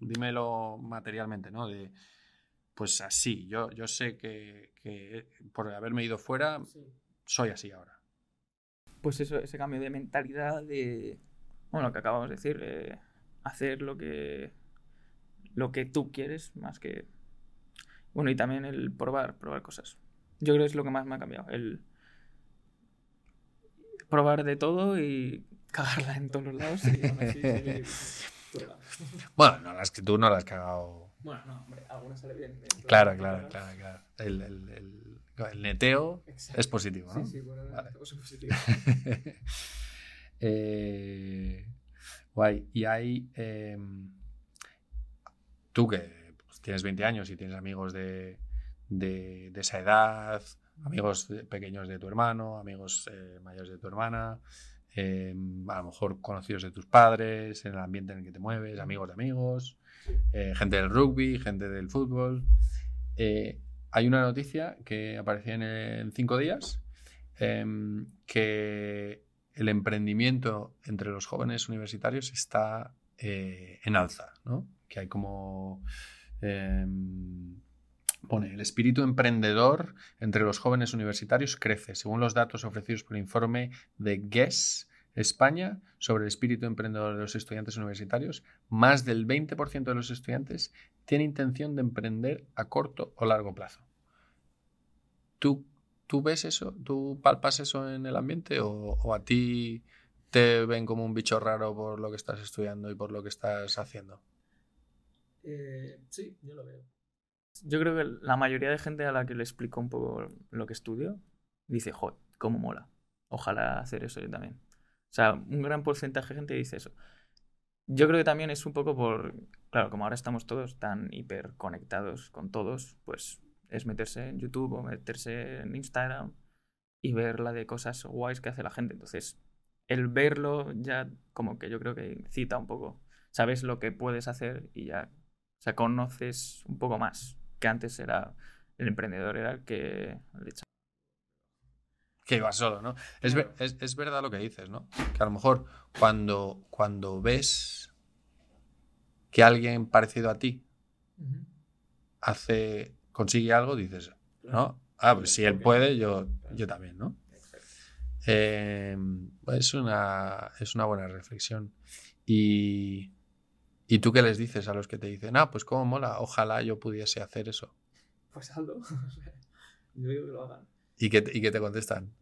[0.00, 1.68] dímelo materialmente, ¿no?
[1.68, 1.92] De,
[2.74, 6.60] pues así, yo, yo sé que, que por haberme ido fuera,
[7.24, 8.00] soy así ahora.
[9.00, 11.20] Pues eso, ese cambio de mentalidad, de,
[11.70, 12.98] bueno, lo que acabamos de decir, eh,
[13.44, 14.52] hacer lo que
[15.58, 17.04] lo que tú quieres más que...
[18.14, 19.98] Bueno, y también el probar, probar cosas.
[20.38, 21.50] Yo creo que es lo que más me ha cambiado.
[21.50, 21.80] El
[24.08, 26.82] probar de todo y cagarla en todos los lados.
[29.36, 31.10] bueno, no, las que tú no las has cagado.
[31.20, 32.60] Bueno, no, hombre, algunas sale bien.
[32.86, 34.00] Claro, claro, claro, claro.
[34.18, 35.20] El, el, el,
[35.52, 37.26] el neteo es positivo, ¿no?
[37.26, 37.90] Sí, sí, bueno, vale.
[37.90, 38.54] es positivo.
[40.40, 41.66] eh,
[42.34, 42.68] guay.
[42.72, 43.28] Y hay...
[43.34, 43.76] Eh,
[45.72, 48.38] tú que pues, tienes 20 años y tienes amigos de,
[48.88, 50.42] de, esa edad,
[50.84, 54.40] amigos pequeños de tu hermano, amigos eh, mayores de tu hermana,
[54.94, 58.38] em, a lo mejor conocidos de tus padres, en el ambiente en el que te
[58.38, 59.78] mueves, amigos de amigos,
[60.32, 62.44] eh, gente del rugby, gente del fútbol.
[63.90, 66.80] Hay una noticia que aparecía en, cinco días
[67.38, 69.27] em, que
[69.58, 74.66] el emprendimiento entre los jóvenes universitarios está en alza, ¿no?
[74.88, 75.82] que hay como...
[76.40, 77.60] Em,
[78.28, 83.22] pone, el espíritu emprendedor entre los jóvenes universitarios crece, según los datos ofrecidos por el
[83.22, 89.82] informe de GES España sobre el espíritu emprendedor de los estudiantes universitarios, más del 20%
[89.82, 90.72] de los estudiantes
[91.04, 93.82] tiene intención de emprender a corto o largo plazo.
[95.40, 95.66] ¿Tú,
[96.08, 96.74] tú ves eso?
[96.84, 99.84] ¿Tú palpas eso en el ambiente o, a ti
[100.30, 103.28] te ven como un bicho raro por lo que estás estudiando y por lo que
[103.28, 104.20] estás haciendo?
[105.44, 106.82] Eh, sí, yo lo veo.
[107.62, 110.66] Yo creo que la mayoría de gente a la que le explico un poco lo
[110.66, 111.20] que estudio
[111.66, 112.88] dice, joder, cómo mola.
[113.28, 114.58] Ojalá hacer eso yo también.
[115.10, 116.92] O sea, un gran porcentaje de gente dice eso.
[117.86, 119.34] Yo creo que también es un poco por,
[119.70, 124.72] claro, como ahora estamos todos tan hiper conectados con todos, pues es meterse en YouTube
[124.72, 126.32] o meterse en Instagram
[127.02, 128.94] y ver la de cosas guays que hace la gente.
[128.94, 129.38] Entonces,
[129.86, 133.00] el verlo ya como que yo creo que cita un poco.
[133.30, 135.10] Sabes lo que puedes hacer y ya
[135.58, 138.34] o sea, conoces un poco más, que antes era
[138.76, 140.20] el emprendedor, era el que
[142.24, 142.94] Que iba solo, ¿no?
[143.20, 144.88] Es, es, verdad lo que dices, ¿no?
[145.16, 145.64] Que a lo mejor
[145.98, 147.92] cuando, cuando ves
[149.32, 150.64] que alguien parecido a ti
[152.20, 154.12] hace, consigue algo, dices,
[154.44, 154.80] ¿no?
[154.96, 157.16] Ah, pues si él puede, yo, yo también, ¿no?
[158.28, 158.96] Eh,
[159.48, 161.72] es, una, es una buena reflexión.
[162.24, 163.10] Y,
[163.88, 166.62] ¿Y tú qué les dices a los que te dicen, ah, pues cómo mola, ojalá
[166.62, 167.74] yo pudiese hacer eso?
[168.32, 168.80] Pues algo.
[169.94, 170.64] Yo digo que lo hagan.
[170.96, 172.12] ¿Y qué, te- y qué te contestan?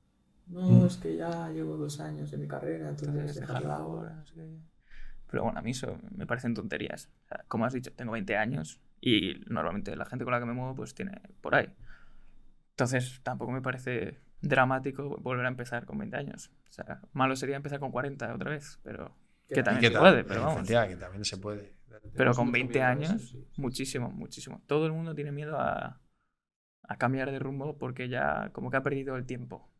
[0.47, 4.14] No, es que ya llevo dos años en mi carrera, entonces dejarla ahora.
[4.14, 4.49] no sé qué.
[5.30, 7.11] Pero bueno, a mí eso me parecen tonterías.
[7.24, 10.46] O sea, como has dicho, tengo 20 años y normalmente la gente con la que
[10.46, 11.72] me muevo pues tiene por ahí.
[12.70, 16.50] Entonces tampoco me parece dramático volver a empezar con 20 años.
[16.68, 19.16] O sea, malo sería empezar con 40 otra vez, pero
[19.48, 20.66] que ¿Y también se puede, pero vamos.
[20.66, 21.76] Que también se puede.
[22.16, 24.61] Pero con mucho 20 miedo a eso, años, muchísimo, muchísimo.
[24.66, 26.00] Todo el mundo tiene miedo a,
[26.82, 29.70] a cambiar de rumbo porque ya como que ha perdido el tiempo.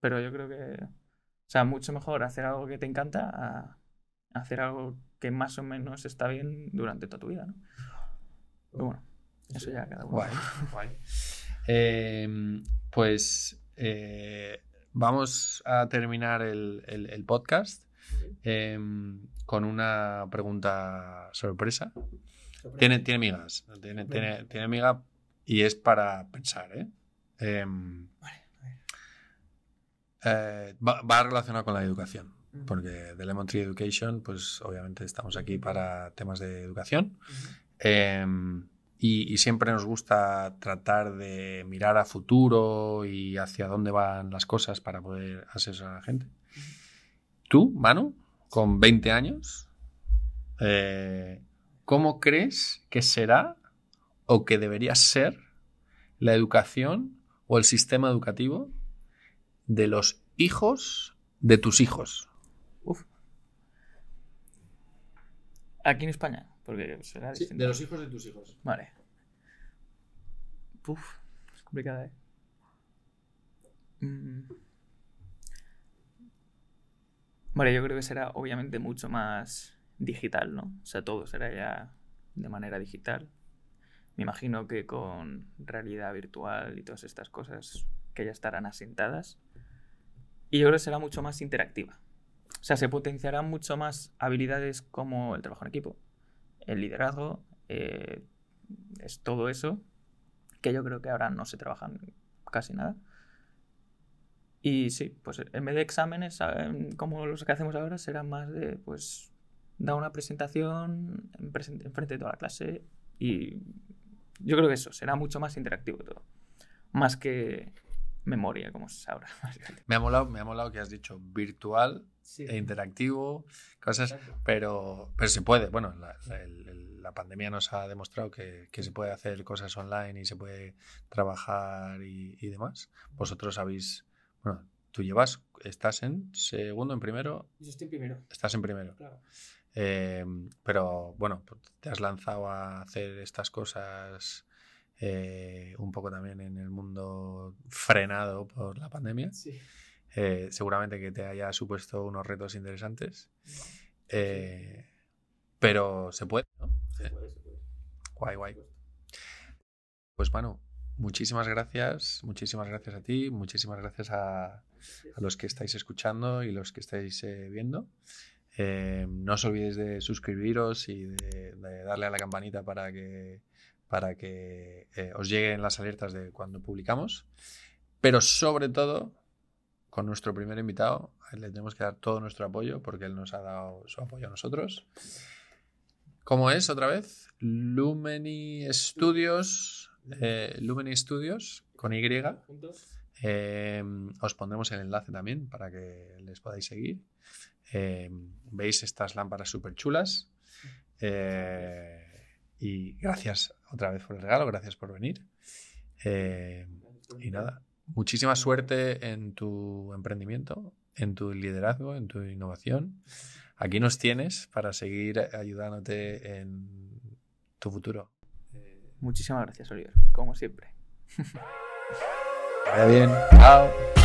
[0.00, 3.78] Pero yo creo que, o sea, mucho mejor hacer algo que te encanta a
[4.34, 7.54] hacer algo que más o menos está bien durante toda tu vida, ¿no?
[8.74, 9.02] Pero bueno,
[9.54, 10.16] eso ya cada uno.
[10.16, 10.30] Guay,
[10.72, 10.88] guay.
[11.68, 14.62] Eh, pues eh,
[14.92, 17.84] vamos a terminar el, el- el podcast
[18.42, 18.78] eh,
[19.46, 21.92] con una pregunta sorpresa.
[22.78, 25.02] Tiene, tiene migas, tiene, tiene, tiene miga
[25.44, 26.86] y es para pensar, ¿eh?
[27.38, 28.08] Em,
[30.24, 32.32] eh, va, va relacionado con la educación,
[32.66, 37.18] porque de Lemon Tree Education, pues obviamente estamos aquí para temas de educación.
[37.78, 38.68] Em,
[38.98, 44.80] y, siempre nos gusta tratar de mirar a futuro y hacia dónde van las cosas
[44.80, 46.26] para poder asesorar a la gente.
[47.50, 48.14] Tú, Manu,
[48.48, 49.68] con 20 años,
[50.60, 51.42] eh,
[51.84, 53.56] ¿cómo crees que será
[54.26, 55.38] o que debería ser
[56.18, 58.70] la educación o el sistema educativo
[59.66, 62.30] de los hijos de tus hijos?
[62.84, 63.04] Uf.
[65.84, 68.58] Aquí en España, porque será Sí, de los hijos de tus hijos.
[68.62, 68.90] Vale.
[70.86, 71.18] Uf,
[71.54, 72.10] es complicada, ¿eh?
[74.00, 74.42] Mm.
[77.54, 80.72] Vale, yo creo que será obviamente mucho más digital, ¿no?
[80.82, 81.94] O sea, todo será ya
[82.34, 83.28] de manera digital.
[84.16, 89.38] Me imagino que con realidad virtual y todas estas cosas que ya estarán asentadas.
[90.50, 91.98] Y yo creo que será mucho más interactiva.
[92.60, 95.96] O sea, se potenciarán mucho más habilidades como el trabajo en equipo,
[96.66, 98.24] el liderazgo, eh,
[99.00, 99.80] es todo eso
[100.60, 102.00] que yo creo que ahora no se trabajan
[102.50, 102.96] casi nada.
[104.62, 106.38] Y sí, pues en vez de exámenes
[106.96, 109.30] como los que hacemos ahora, será más de, pues,
[109.76, 112.82] da una presentación en, frente de toda la clase
[113.18, 113.58] y
[114.40, 116.22] yo creo que eso, será mucho más interactivo todo.
[116.92, 117.74] Más que
[118.24, 119.26] memoria, como ahora.
[119.42, 119.84] básicamente.
[119.86, 122.46] Me ha molado, me ha molado que has dicho virtual Sí.
[122.48, 123.44] e interactivo,
[123.80, 125.68] cosas, pero, pero se puede.
[125.68, 130.34] Bueno, la, pandemia nos ha demostrado que, que se puede hacer cosas online y se
[130.34, 130.74] puede
[131.08, 132.90] trabajar y, y demás.
[133.12, 134.04] Vosotros habéis,
[134.42, 138.94] bueno, tú llevas, estás en segundo, en primero, Yo estoy primero, estás en primero.
[138.96, 139.20] claro.
[139.74, 140.24] Eh,
[140.62, 144.46] pero bueno, pues te has lanzado a hacer estas cosas
[145.00, 149.32] eh, un poco también en el mundo frenado por la pandemia.
[149.32, 149.58] Sí.
[150.16, 153.30] Eh, seguramente que te haya supuesto unos retos interesantes.
[154.08, 154.86] Eh,
[155.58, 156.68] pero se puede, ¿no?
[156.96, 157.58] Se puede, se puede.
[158.14, 158.56] Guay, guay.
[160.14, 160.60] Pues Manu,
[160.96, 166.52] muchísimas gracias, muchísimas gracias a ti, muchísimas gracias a, a los que estáis escuchando y
[166.52, 167.88] los que estáis eh, viendo.
[168.56, 173.42] Eh, no os olvidéis de suscribiros y de, de darle a la campanita para que,
[173.88, 177.26] para que eh, os lleguen las alertas de cuando publicamos.
[178.00, 179.12] Pero sobre todo,
[179.94, 183.40] con nuestro primer invitado, le tenemos que dar todo nuestro apoyo porque él nos ha
[183.40, 184.84] dado su apoyo a nosotros.
[186.24, 187.28] ¿Cómo es otra vez?
[187.38, 189.92] Lumeni Studios.
[190.20, 192.02] eh, Lumeni Studios con Y.
[193.22, 193.84] Eh,
[194.20, 197.00] os pondremos el enlace también para que les podáis seguir.
[197.72, 198.10] Eh,
[198.50, 200.28] Veis estas lámparas súper chulas.
[201.00, 202.04] Eh,
[202.58, 205.24] y gracias otra vez por el regalo, gracias por venir.
[206.04, 206.66] Eh,
[207.20, 213.02] y nada, muchísima suerte en tu emprendimiento, en tu liderazgo, en tu innovación.
[213.56, 217.00] Aquí nos tienes para seguir ayudándote en
[217.58, 218.10] tu futuro.
[219.00, 220.68] Muchísimas gracias, Oliver, como siempre.
[222.66, 223.10] Vaya bien.
[223.32, 224.03] Chao.